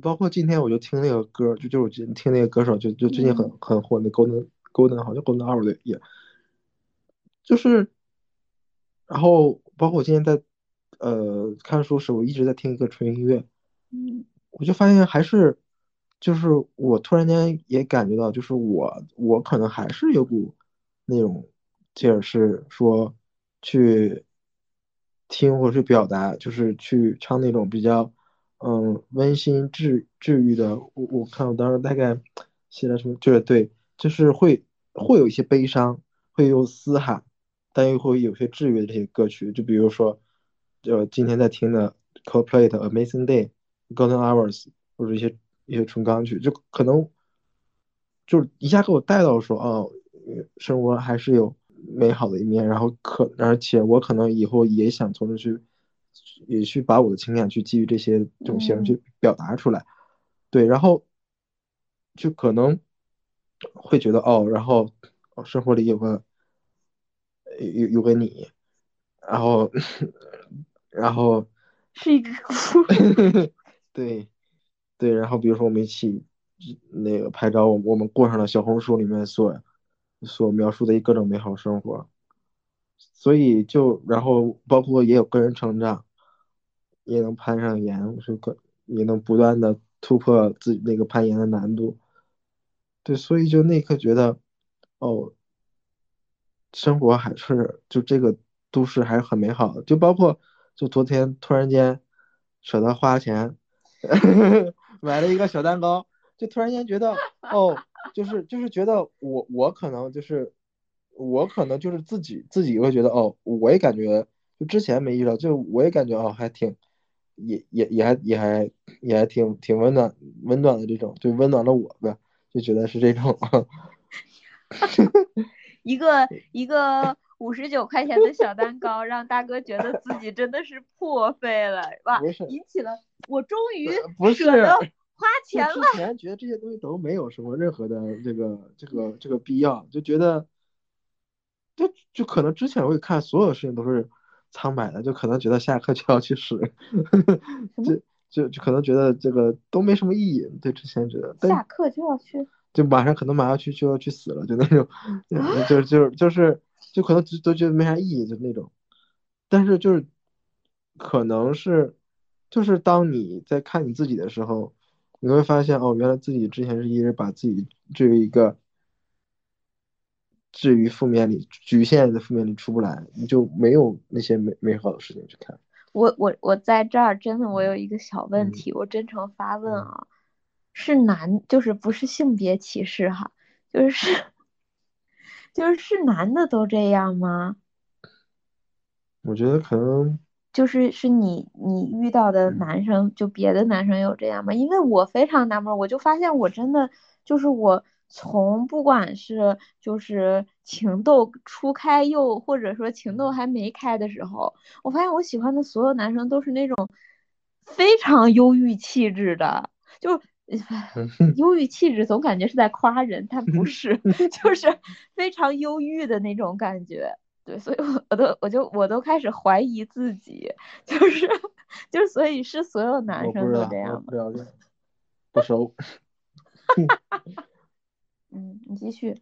[0.00, 6.00] 包括今天我就听那个歌，就就我听那个歌手，就就最近很很火的 Golden Golden 好像 Golden Hour 的也，
[7.42, 7.90] 就是，
[9.08, 10.40] 然后包括我今天在
[11.00, 13.44] 呃看书时，我一直在听一个纯音乐，
[13.90, 15.58] 嗯，我就发现还是，
[16.20, 20.54] 就是我突然间也感觉到，就是我我可能还是有股
[21.04, 21.48] 那种
[21.94, 23.12] 劲儿，是说
[23.60, 24.24] 去
[25.26, 28.12] 听或者去表达，就是去唱那种比较。
[28.62, 32.20] 嗯，温馨治治愈的，我我看我当时大概
[32.68, 35.98] 写了什么，就是对，就是会会有一些悲伤，
[36.32, 37.24] 会有嘶喊，
[37.72, 40.20] 但又会有些治愈的这些歌曲，就比如说，
[40.82, 41.94] 呃，今天在听的
[42.26, 43.48] Coldplay 的 Amazing Day、
[43.94, 44.66] Golden Hours，
[44.98, 47.08] 或者一些一些纯钢琴曲，就可能
[48.26, 49.90] 就是一下给我带到说，哦，
[50.58, 51.56] 生活还是有
[51.88, 55.58] 美好的一面，然后可而且我可能以后也想从这去。
[56.46, 59.84] 也去把我的情感去基于这些这种形式去表达出来，
[60.50, 61.04] 对，然后
[62.14, 62.80] 就可能
[63.74, 64.90] 会觉得哦，然后
[65.44, 66.22] 生活里有个
[67.58, 68.50] 有有个你，
[69.20, 69.70] 然后
[70.90, 71.46] 然后
[71.94, 72.84] 是一只猪，
[73.92, 74.28] 对
[74.98, 76.24] 对，然后比如说我们一起
[76.90, 79.62] 那个拍照，我我们过上了小红书里面所
[80.22, 82.08] 所描述的各种美好生活，
[83.12, 86.04] 所以就然后包括也有个人成长。
[87.04, 91.98] 也能攀上岩，是个也能不断的突破自己那个攀岩的难度。
[93.02, 94.38] 对，所以就那一刻觉得，
[94.98, 95.32] 哦，
[96.72, 98.36] 生活还是就这个
[98.70, 99.82] 都市还是很美好的。
[99.82, 100.38] 就包括
[100.76, 102.00] 就昨天突然间
[102.60, 103.56] 舍得花钱
[105.02, 106.06] 买了一个小蛋糕，
[106.38, 107.76] 就突然间觉得，哦，
[108.14, 110.52] 就是就是觉得我我可能就是
[111.20, 114.26] 我可能就是自己自己会觉得，哦，我也感觉
[114.58, 116.76] 就之前没遇到，就我也感觉哦还挺。
[117.42, 122.18] 也也也还也还也还挺挺温暖温暖的这种，就温暖了我呗，
[122.52, 123.38] 就觉得是这种。
[125.82, 132.20] 一个一个 五十九块钱的小蛋糕，让大哥觉得自己真的是破费了，哇！
[132.50, 132.90] 引起了
[133.26, 133.88] 我终于
[134.34, 134.74] 舍得
[135.14, 135.72] 花钱了。
[135.72, 140.46] 之前觉得这些东西都没有什么任何的这个这个这个必要，就觉得，
[141.88, 144.08] 就就可能之前会看所有事情都是。
[144.52, 146.58] 苍白的，就可能觉得下课就要去死，
[147.84, 150.44] 就就就可能觉得这个都没什么意义。
[150.60, 154.88] 对，之前觉得下课就要去，就马上可能马上去就要去死了，就那种，
[155.68, 156.60] 就就就是
[156.92, 158.72] 就可能都觉得没啥意义，就那种。
[159.48, 160.04] 但是就是
[160.98, 161.94] 可能是
[162.50, 164.74] 就是当你在看你自己的时候，
[165.20, 168.58] 你会发现哦，原来自己之前是一直把自己置于一个。
[170.52, 175.58] 至于负面里局限的负面里出不来，你就没有那些美美好的事情去看。
[175.92, 180.06] 我我我在这儿真的，我有一个小问题，我真诚发问啊，
[180.72, 183.30] 是男就是不是性别歧视哈，
[183.72, 184.08] 就是
[185.54, 187.56] 就是是男的都这样吗？
[189.22, 190.18] 我觉得可能
[190.52, 194.52] 就是是你你遇到的男生，就别的男生有这样吗？
[194.52, 196.90] 因为我非常纳闷，我就发现我真的
[197.24, 197.84] 就是我。
[198.10, 206.90] 从不管是就是情窦初开，又或者说情窦还没开的时候，我发现我喜欢的所有男生都是那种
[207.64, 209.70] 非常忧郁气质的，
[210.00, 210.20] 就
[211.36, 213.96] 忧郁气质总感觉是在夸人，但不是，
[214.42, 214.80] 就是
[215.14, 217.14] 非常忧郁的那种感觉。
[217.44, 220.52] 对，所以我我都我就我都开始怀疑自己，
[220.84, 221.28] 就是
[221.90, 224.02] 就是所以是所有男生都这样吗？
[224.06, 224.44] 不了解，
[225.30, 225.72] 不熟。
[228.30, 229.14] 嗯，你继续。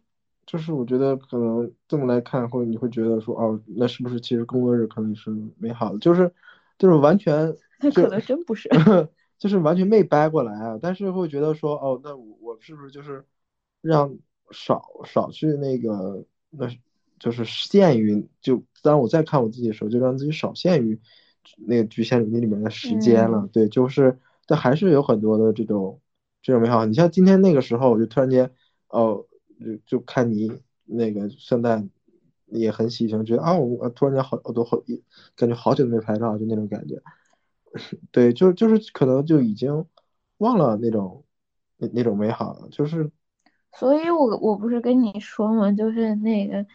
[0.45, 5.99] 就是我觉得可能这么来看，或者你会觉得说，哦，那是不是其实工作日可能是美好的？
[5.99, 6.33] 就是，
[6.79, 7.55] 就是完全，
[7.93, 8.67] 可能真不是，
[9.37, 10.79] 就是完全没掰过来啊。
[10.81, 13.23] 但是会觉得说，哦，那我我是不是就是
[13.81, 14.17] 让
[14.49, 16.67] 少少去那个，那
[17.19, 20.99] 就是限于就当我再看我自己的时候，就让自己少限于
[21.57, 23.47] 那个局限于里面的时间了。
[23.53, 24.17] 对，就是，
[24.47, 26.01] 但还是有很多的这种
[26.41, 26.87] 这种美好。
[26.87, 28.49] 你像今天那个时候，我就突然间。
[28.89, 29.25] 哦，
[29.59, 30.51] 就就看你
[30.85, 31.89] 那个圣诞
[32.47, 34.77] 也很喜庆，觉得啊，我突然间好，我都好，
[35.35, 37.01] 感觉好久都没拍照，就那种感觉。
[38.11, 39.85] 对，就就是可能就已经
[40.39, 41.23] 忘了那种
[41.77, 43.11] 那那种美好了，就是。
[43.71, 45.71] 所以我我不是跟你说嘛？
[45.71, 46.65] 就是那个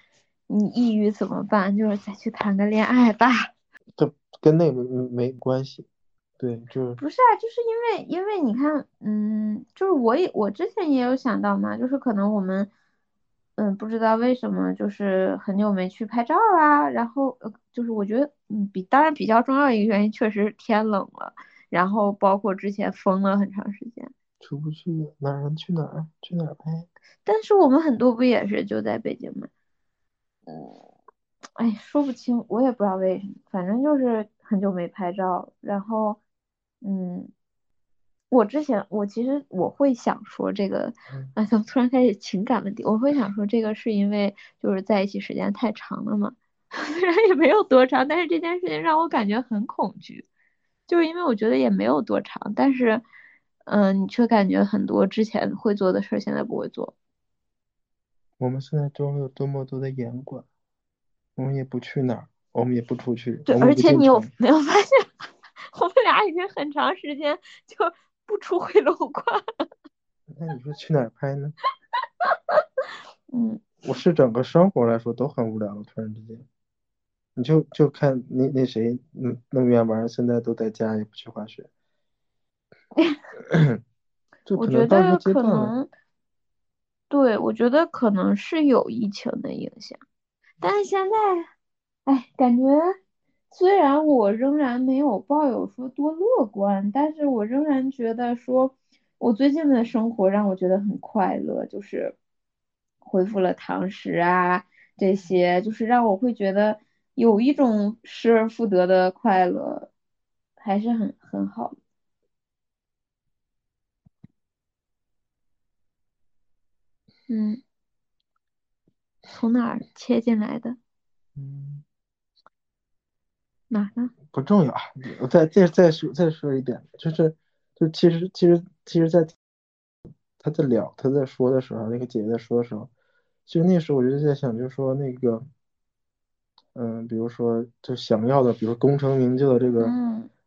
[0.46, 1.76] 你抑郁怎么办？
[1.76, 3.28] 就是再去谈个恋爱吧。
[3.96, 5.84] 这跟那个没关系。
[6.44, 12.70] 对，就不是啊，就是因为因为你看，嗯，就是我也我之前也有想到嘛，就是可能我们，
[13.54, 21.32] 嗯，不知道为什么，就是很久没去拍照啊，然后呃，就是我觉得，嗯，比当然比较重要一个原因，确实天冷了，
[21.70, 24.90] 然后包括之前封了很长时间，出不去
[25.20, 26.06] 哪儿能去哪儿？
[26.20, 26.70] 去哪儿拍？
[27.24, 29.48] 但是我们很多不也是就在北京吗？
[30.44, 30.52] 嗯，
[31.54, 36.20] 哎，说不清，我也不知道为什么，反正就是很久没拍照，然后，
[36.84, 37.28] 嗯。
[38.30, 40.92] 我之前，我其实我会想说这个，
[41.34, 42.82] 啊，怎么突然开始情感问题？
[42.82, 46.34] 我会想说这个是因为就是在一起时间太长了嘛，
[46.72, 50.26] 虽然也没有多长，但是这件事情让我感觉很恐惧，
[50.88, 53.02] 就是因为我觉得也没有多长，但是，
[53.66, 56.96] 嗯，你却感觉很多之前会做的事儿现在不会做。
[58.38, 60.42] 我们现在中有多么多的严管，
[61.36, 63.36] 我们也不去哪儿，我们也不出去。
[63.44, 64.88] 对，而且你有没有发现，
[65.80, 67.76] 我们俩已经很长时间就。
[68.26, 69.44] 不出回楼观，
[70.40, 71.52] 那你说去哪儿拍呢？
[73.34, 75.82] 嗯，我是整个生活来说都很无聊了。
[75.82, 76.48] 突然之间，
[77.34, 81.68] 你就就看那那谁，嗯，那么远玩，现在都在家也不去滑雪。
[84.56, 85.86] 我觉得可能，
[87.10, 89.98] 对，我觉得可能是有疫情的影响，
[90.58, 91.16] 但是现在，
[92.04, 92.62] 哎，感觉。
[93.56, 98.74] 虽然我仍然没有抱有说多乐观，但是我仍然觉得说，
[99.18, 102.16] 我最近的生活让我觉得很快乐，就是
[102.98, 104.64] 恢复了堂食啊，
[104.96, 106.80] 这些就是让我会觉得
[107.14, 109.90] 有一种失而复得的快乐，
[110.56, 111.76] 还是很很好。
[117.28, 117.62] 嗯，
[119.22, 120.76] 从哪儿切进来的？
[121.36, 121.83] 嗯。
[123.74, 124.10] 哪呢？
[124.30, 124.74] 不重要，
[125.20, 127.36] 我再再再说再说一遍，就是，
[127.76, 129.24] 就其实其实其实，在
[130.38, 132.88] 他在聊他在说的时候，那个姐姐在说的时候，
[133.46, 135.44] 其实那时候我就在想，就是说那个，
[136.72, 139.88] 嗯，比如说就想要的，比如功成名就的这个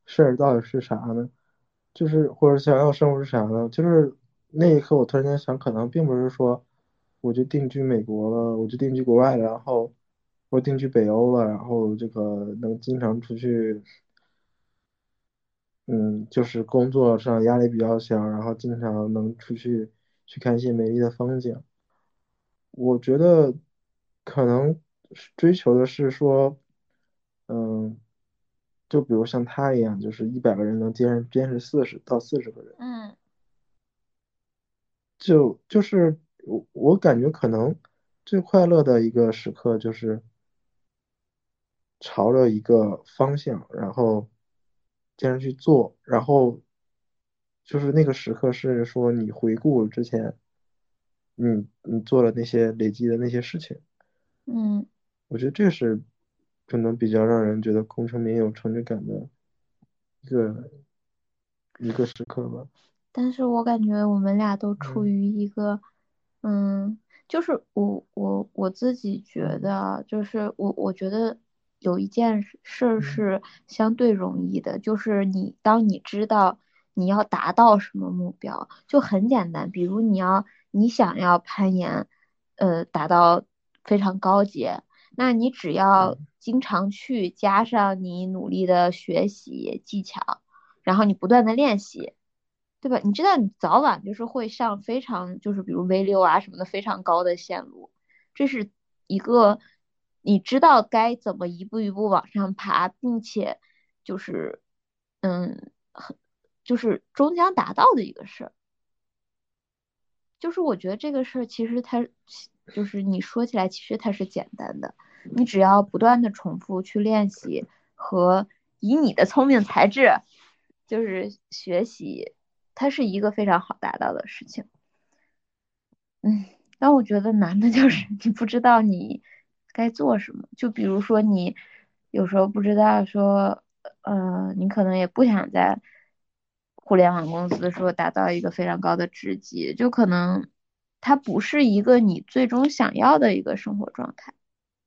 [0.06, 1.30] 事儿到底是啥呢？
[1.94, 3.70] 就是或者想要生活是啥呢？
[3.70, 4.14] 就是
[4.50, 6.66] 那一刻我突然间想，可能并不是说
[7.22, 9.94] 我就定居美国了，我就定居国外了，然后。
[10.50, 13.84] 我定居北欧了，然后这个能经常出去，
[15.88, 19.92] 嗯，就是工作上压力比较小，然后经常能出去
[20.26, 21.62] 去看一些美丽的风景。
[22.72, 23.54] 我觉得
[24.24, 24.80] 可能
[25.36, 26.58] 追求的是说，
[27.48, 27.98] 嗯，
[28.88, 32.74] 就比如像他一样，就是一百个人能坚持坚持四十到四十个人。
[32.80, 33.18] 嗯。
[35.20, 37.76] 就就是我我感觉可能
[38.24, 40.22] 最快乐的一个时刻就是。
[42.00, 44.30] 朝着一个方向，然后
[45.18, 46.62] 坚持去做，然后
[47.66, 50.38] 就是那个时刻是说你回顾之前，
[51.36, 53.80] 你你做了那些累积的那些事情，
[54.46, 54.86] 嗯，
[55.28, 56.02] 我觉得这是
[56.68, 59.28] 可能比较让人觉得功成名有成就感的
[60.22, 60.72] 一个
[61.80, 62.68] 一个时刻吧。
[63.12, 65.82] 但是我感觉我们俩都处于一个，
[66.42, 71.40] 嗯，就是我我我自己觉得，就是我我觉得。
[71.80, 76.60] 有一件事儿是相对容易的，就是你当你知道
[76.96, 79.70] 你要达到什么目标，就很简单。
[79.70, 82.08] 比如你要你想要攀岩，
[82.56, 83.44] 呃，达到
[83.84, 84.82] 非常高阶，
[85.16, 90.42] 那你只要经常去，加上你努力的学习技巧，
[90.82, 92.14] 然后你不断的练习，
[92.82, 93.00] 对吧？
[93.04, 97.92] 你知道你早晚就是会上非常就是比如 V 六啊什么的非常高的线路，
[98.34, 98.72] 这是
[99.06, 99.60] 一个。
[100.28, 103.62] 你知道该怎么一步一步往上爬，并且
[104.04, 104.62] 就是，
[105.22, 106.18] 嗯，很
[106.66, 108.52] 就是终将达到的一个事儿。
[110.38, 112.06] 就是我觉得这个事儿其实它
[112.74, 114.96] 就是你说起来其实它是简单的，
[115.34, 117.66] 你只要不断的重复去练习
[117.96, 118.50] 和
[118.80, 120.12] 以你的聪明才智
[120.88, 122.34] 就是学习，
[122.76, 124.66] 它是一个非常好达到的事情。
[126.20, 126.44] 嗯，
[126.80, 129.24] 但我觉得难的就是你不知道你。
[129.78, 130.50] 该做什么？
[130.58, 131.56] 就比如说，你
[132.10, 133.64] 有时候不知道说，
[134.02, 135.80] 呃，你可能也不想在
[136.76, 140.50] 互联网公司说达到一个非常高的职级，就可能
[141.00, 144.34] 它不是一个你最终想要的一个生活状态。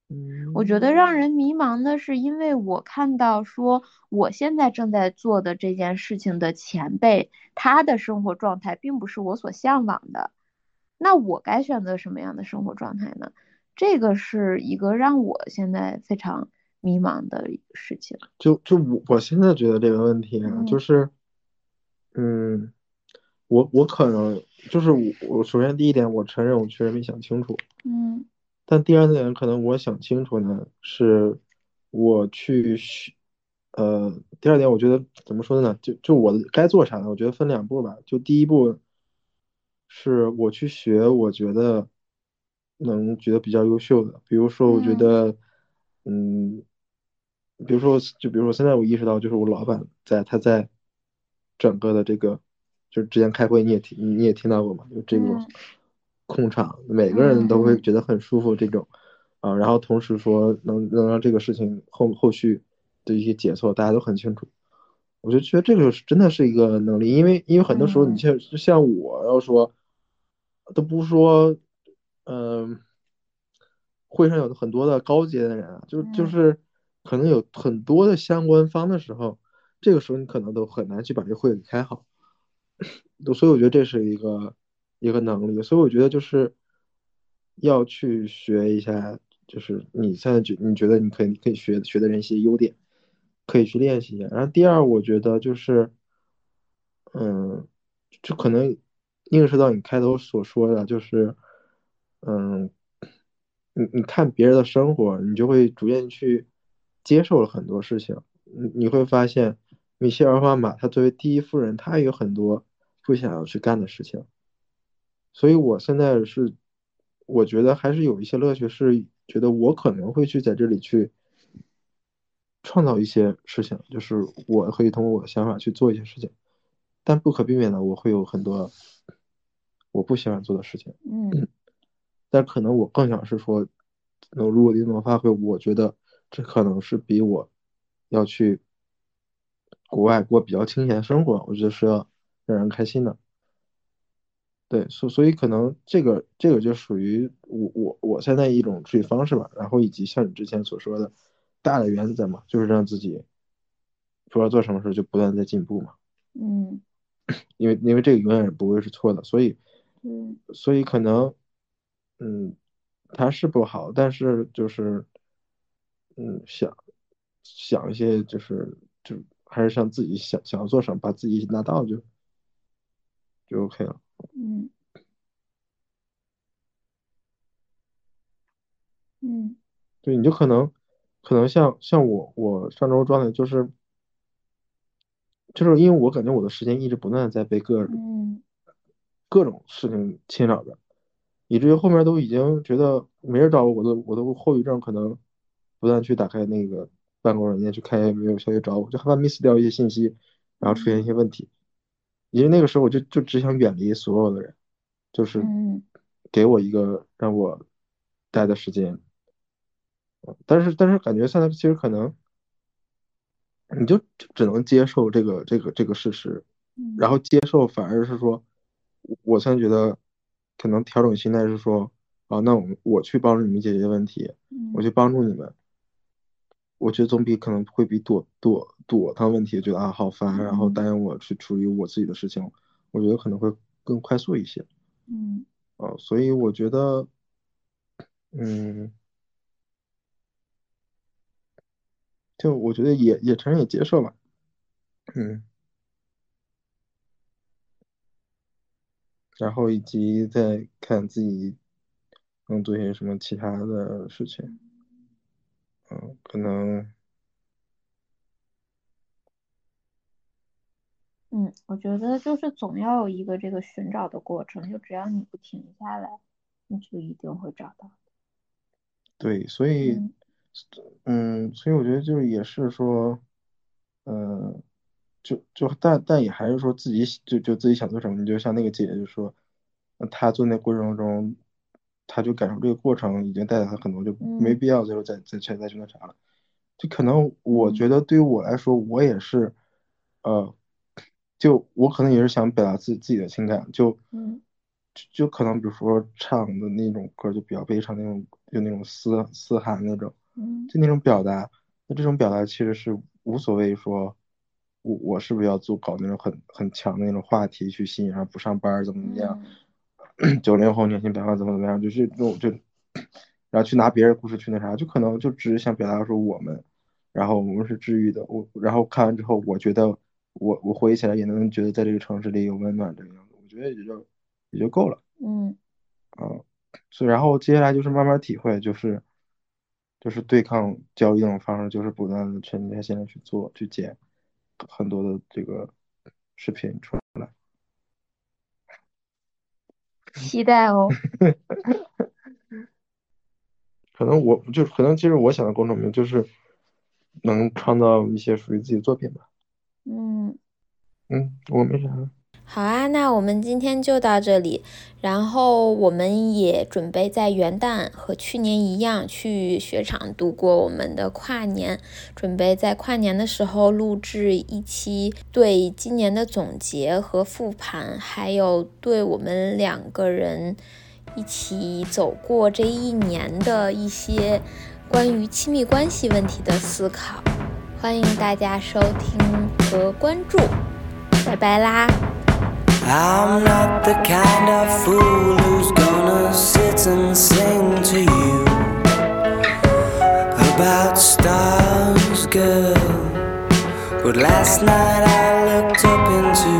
[0.08, 10.32] 嗯，我觉得让人迷茫的是，因为我看到说我现在正在做的这件事情的前辈，他的生活状态并不是我所向往的，
[10.98, 13.30] 那我该选择什么样的生活状态呢？
[13.80, 16.50] 这个是一个让我现在非常
[16.82, 18.18] 迷茫的一个事情。
[18.38, 21.08] 就就我我现在觉得这个问题啊，就是，
[22.12, 22.74] 嗯，
[23.48, 25.00] 我我可能就是我
[25.30, 27.56] 我首先第一点，我承认我确实没想清楚。
[27.86, 28.26] 嗯。
[28.66, 31.38] 但第二点，可能我想清楚呢，是
[31.90, 32.78] 我去
[33.72, 34.12] 呃，
[34.42, 35.78] 第二点，我觉得怎么说呢？
[35.80, 37.08] 就就我该做啥呢？
[37.08, 37.96] 我觉得分两步吧。
[38.04, 38.78] 就第一步
[39.88, 41.88] 是我去学，我觉得
[42.80, 45.36] 能觉得比较优秀的，比如说，我觉得，
[46.04, 46.62] 嗯，
[47.66, 50.68] 比如说，就比如说，现在我意识到，就是我老板在他在
[51.58, 52.40] 整个的这个，
[52.90, 55.46] 就是之前开会你也听你也听到过嘛，就这种
[56.26, 58.88] 控场，每个人都会觉得很舒服这种，
[59.40, 62.62] 啊，然后同时说能能让这个事情后后续。
[63.02, 64.46] 的一些节奏，大家都很清楚。
[65.22, 69.72] 我就觉得这个是真的是一个能力，因为因为很多时候，你像像我要说，
[70.74, 71.56] 都不是说，
[72.24, 72.80] 嗯，
[74.08, 76.60] 会上有很多的高阶的人啊，就就是
[77.02, 79.38] 可能有很多的相关方的时候，
[79.80, 82.04] 这个时候你可能都很难去把这会给开好。
[83.34, 84.54] 所以我觉得这是一个
[84.98, 86.54] 一个能力，所以我觉得就是
[87.56, 92.74] 要去学一下，就是你现在觉你觉得你可以可以学学的人一些优点。
[93.46, 94.28] 可以去练习一下。
[94.28, 95.90] 然后第二，我觉得就是，
[97.14, 97.66] 嗯，
[98.22, 98.76] 就可能
[99.24, 101.34] 映射到你开头所说的，就是，
[102.20, 102.70] 嗯，
[103.74, 106.46] 你你看别人的生活，你就会逐渐去
[107.04, 108.16] 接受了很多事情。
[108.44, 109.56] 你你会发现，
[109.98, 112.64] 米歇尔奥巴马他作为第一夫人，他也有很多
[113.02, 114.24] 不想要去干的事情。
[115.32, 116.54] 所以我现在是，
[117.26, 121.12] 我觉得还是有一些乐趣，是觉得我可能会去在这里去。
[122.62, 124.16] 创造一些事情，就是
[124.46, 126.30] 我可以通过我的想法去做一些事情，
[127.02, 128.70] 但不可避免的，我会有很多
[129.92, 130.92] 我不喜欢做的事情。
[131.10, 131.48] 嗯，
[132.30, 133.66] 但可能我更想是说，
[134.30, 135.94] 能如果你能发挥，我觉得
[136.30, 137.50] 这可能是比我
[138.08, 138.60] 要去
[139.88, 142.08] 国外过比较清闲的生活，我觉得是要
[142.46, 143.18] 让人开心的。
[144.68, 151.12] 对，所所以可能这个这个就属于我我我现在一种处理方式吧，然后以及像你之前所说的。
[151.62, 153.22] 大的原则嘛，就是让自己
[154.30, 155.92] 不知道做什么事就不断在进步嘛。
[156.32, 156.80] 嗯，
[157.58, 159.58] 因为因为这个永远不会是错的，所以，
[160.00, 161.34] 嗯，所以可能，
[162.20, 162.54] 嗯，
[163.08, 165.04] 他是不好，但是就是，
[166.16, 166.76] 嗯，想
[167.42, 172.02] 想一些就是就还是像自己想想要做什么，把自己拿到就
[173.46, 174.00] 就 OK 了。
[174.34, 174.70] 嗯，
[179.20, 179.56] 嗯，
[180.02, 180.70] 对，你就可能。
[181.22, 183.70] 可能像像我我上周状态就是，
[185.52, 187.86] 就是因为我感觉我的时间一直不断的在被各
[189.28, 190.78] 各种事情侵扰着，
[191.50, 195.18] 以至于后面都已经觉得没人找我，我都我都后遗症可能
[195.80, 196.88] 不断去打开那个
[197.22, 200.16] 办公软件去看有没有消息找我，就害怕 miss 掉一些信息，
[200.60, 201.48] 然后出现一些问题。
[202.30, 204.54] 因为那个时候我就就只想远离所有的人，
[205.12, 205.44] 就是
[206.30, 207.66] 给我一个让我
[208.30, 209.00] 待的时间。
[210.46, 212.14] 但是，但是感觉现在其实可能，
[213.76, 214.00] 你就
[214.36, 216.44] 只能接受这个这个这个事实，
[216.96, 218.44] 然后接受反而是说，
[219.22, 219.98] 我现在觉得
[220.60, 221.90] 可能调整心态是说，
[222.28, 224.30] 啊，那我们我去帮助你们解决问题，
[224.74, 225.54] 我去帮助你们，
[226.76, 232.52] 我觉得总比可能会比躲躲躲他问题，觉得啊好烦，然后答应我去处理我自己的事情，
[232.90, 233.50] 我觉得可能会
[233.82, 234.62] 更快速一些。
[235.06, 235.46] 嗯，
[235.78, 237.08] 啊，所以我觉得，
[238.32, 238.92] 嗯。
[242.36, 244.14] 就我觉得也也承认也接受吧，
[245.14, 245.42] 嗯，
[249.40, 251.56] 然后以及再看自己
[252.46, 254.58] 能做些什么其他的事情，
[255.90, 256.92] 嗯，可能，
[261.30, 266.20] 嗯，我觉得就是总要有一个这个寻找的过程，就只要你不停下来，
[266.68, 267.90] 你就一定会找到。
[269.18, 269.98] 对，所以。
[271.04, 273.20] 嗯，所以我觉得就是也是说，
[274.02, 274.60] 嗯，
[275.22, 279.34] 就就但但也还是说自己就就自己想做什么，你就像那个姐姐就说，
[280.10, 281.36] 她做那过程中，
[282.06, 286.16] 她就感受这个过程已经带给她很多，就没必要最后再再再再去那啥了。
[286.78, 289.54] 就可能我觉得对于我来说，我也是，
[290.22, 290.54] 呃，
[291.38, 293.98] 就我可能也是想表达自自己的情感，就
[294.94, 300.14] 就就可能比如说唱的那种歌就比较悲伤那种，就那种嘶嘶喊那种。
[300.68, 301.50] 就那种表达，
[301.88, 304.16] 那这种表达其实是无所谓说，
[304.82, 309.42] 我我是不是要做搞那种很很强的那种话题去吸引，然后不上班怎么怎么样，
[310.42, 312.48] 九零后年轻百万怎么怎么样，就是那种就，
[313.50, 316.64] 然后去拿别人故事去那啥，就可能就只是想表达说我们，
[317.12, 319.88] 然后我们是治愈的，我然后看完之后，我觉得
[320.32, 324.06] 我我回忆起来也能觉得在这个城市里有温暖这个样子，我觉得也就
[324.50, 325.02] 也就够了。
[325.22, 325.56] 嗯，
[326.10, 326.40] 啊，
[326.90, 329.02] 所以然后接下来就是慢慢体会，就是。
[330.02, 333.98] 就是对抗焦虑这种方式，就是不断的沉下心来去做，去剪
[334.68, 335.72] 很多的这个
[336.36, 337.30] 视频出来。
[340.14, 340.88] 期待哦。
[343.92, 346.26] 可能我就可能其实我想的公众名就是
[347.22, 349.28] 能创造一些属于自己的作品吧。
[349.84, 350.38] 嗯
[351.08, 352.10] 嗯，我没啥。
[352.52, 354.64] 好啊，那我们今天就到这里。
[355.00, 361.78] 然后我们也准备在元旦和去年一样去雪场度过我们的跨年，
[362.16, 370.56] 准备在跨年的时候录制一期对今年的总结和复盘，还有对我们两个人
[371.14, 374.42] 一起走过这一年的一些
[374.88, 377.22] 关于亲密关系问题的思考。
[377.80, 380.36] 欢迎大家收听和关注，
[381.24, 381.86] 拜拜啦
[382.82, 388.44] ！I'm not the kind of fool who's gonna sit and sing to you
[390.54, 392.74] about stars, girl.
[394.02, 396.52] But last night I looked up into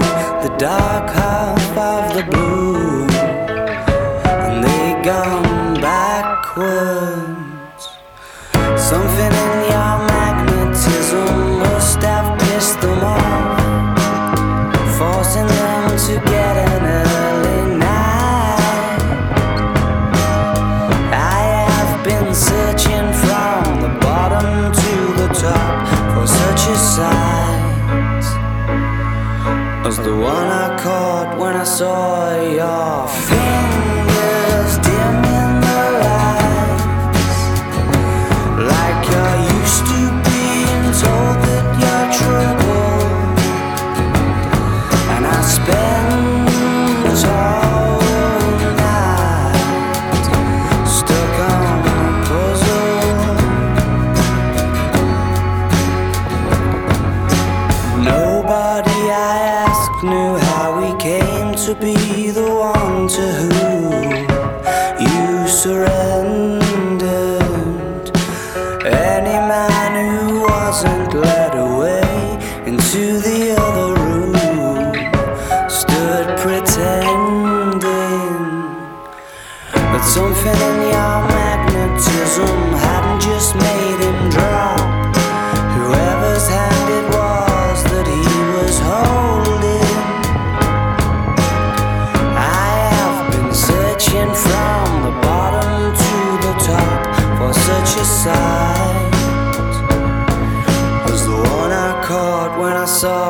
[0.45, 2.50] the dark half of the blue,
[103.01, 103.30] saw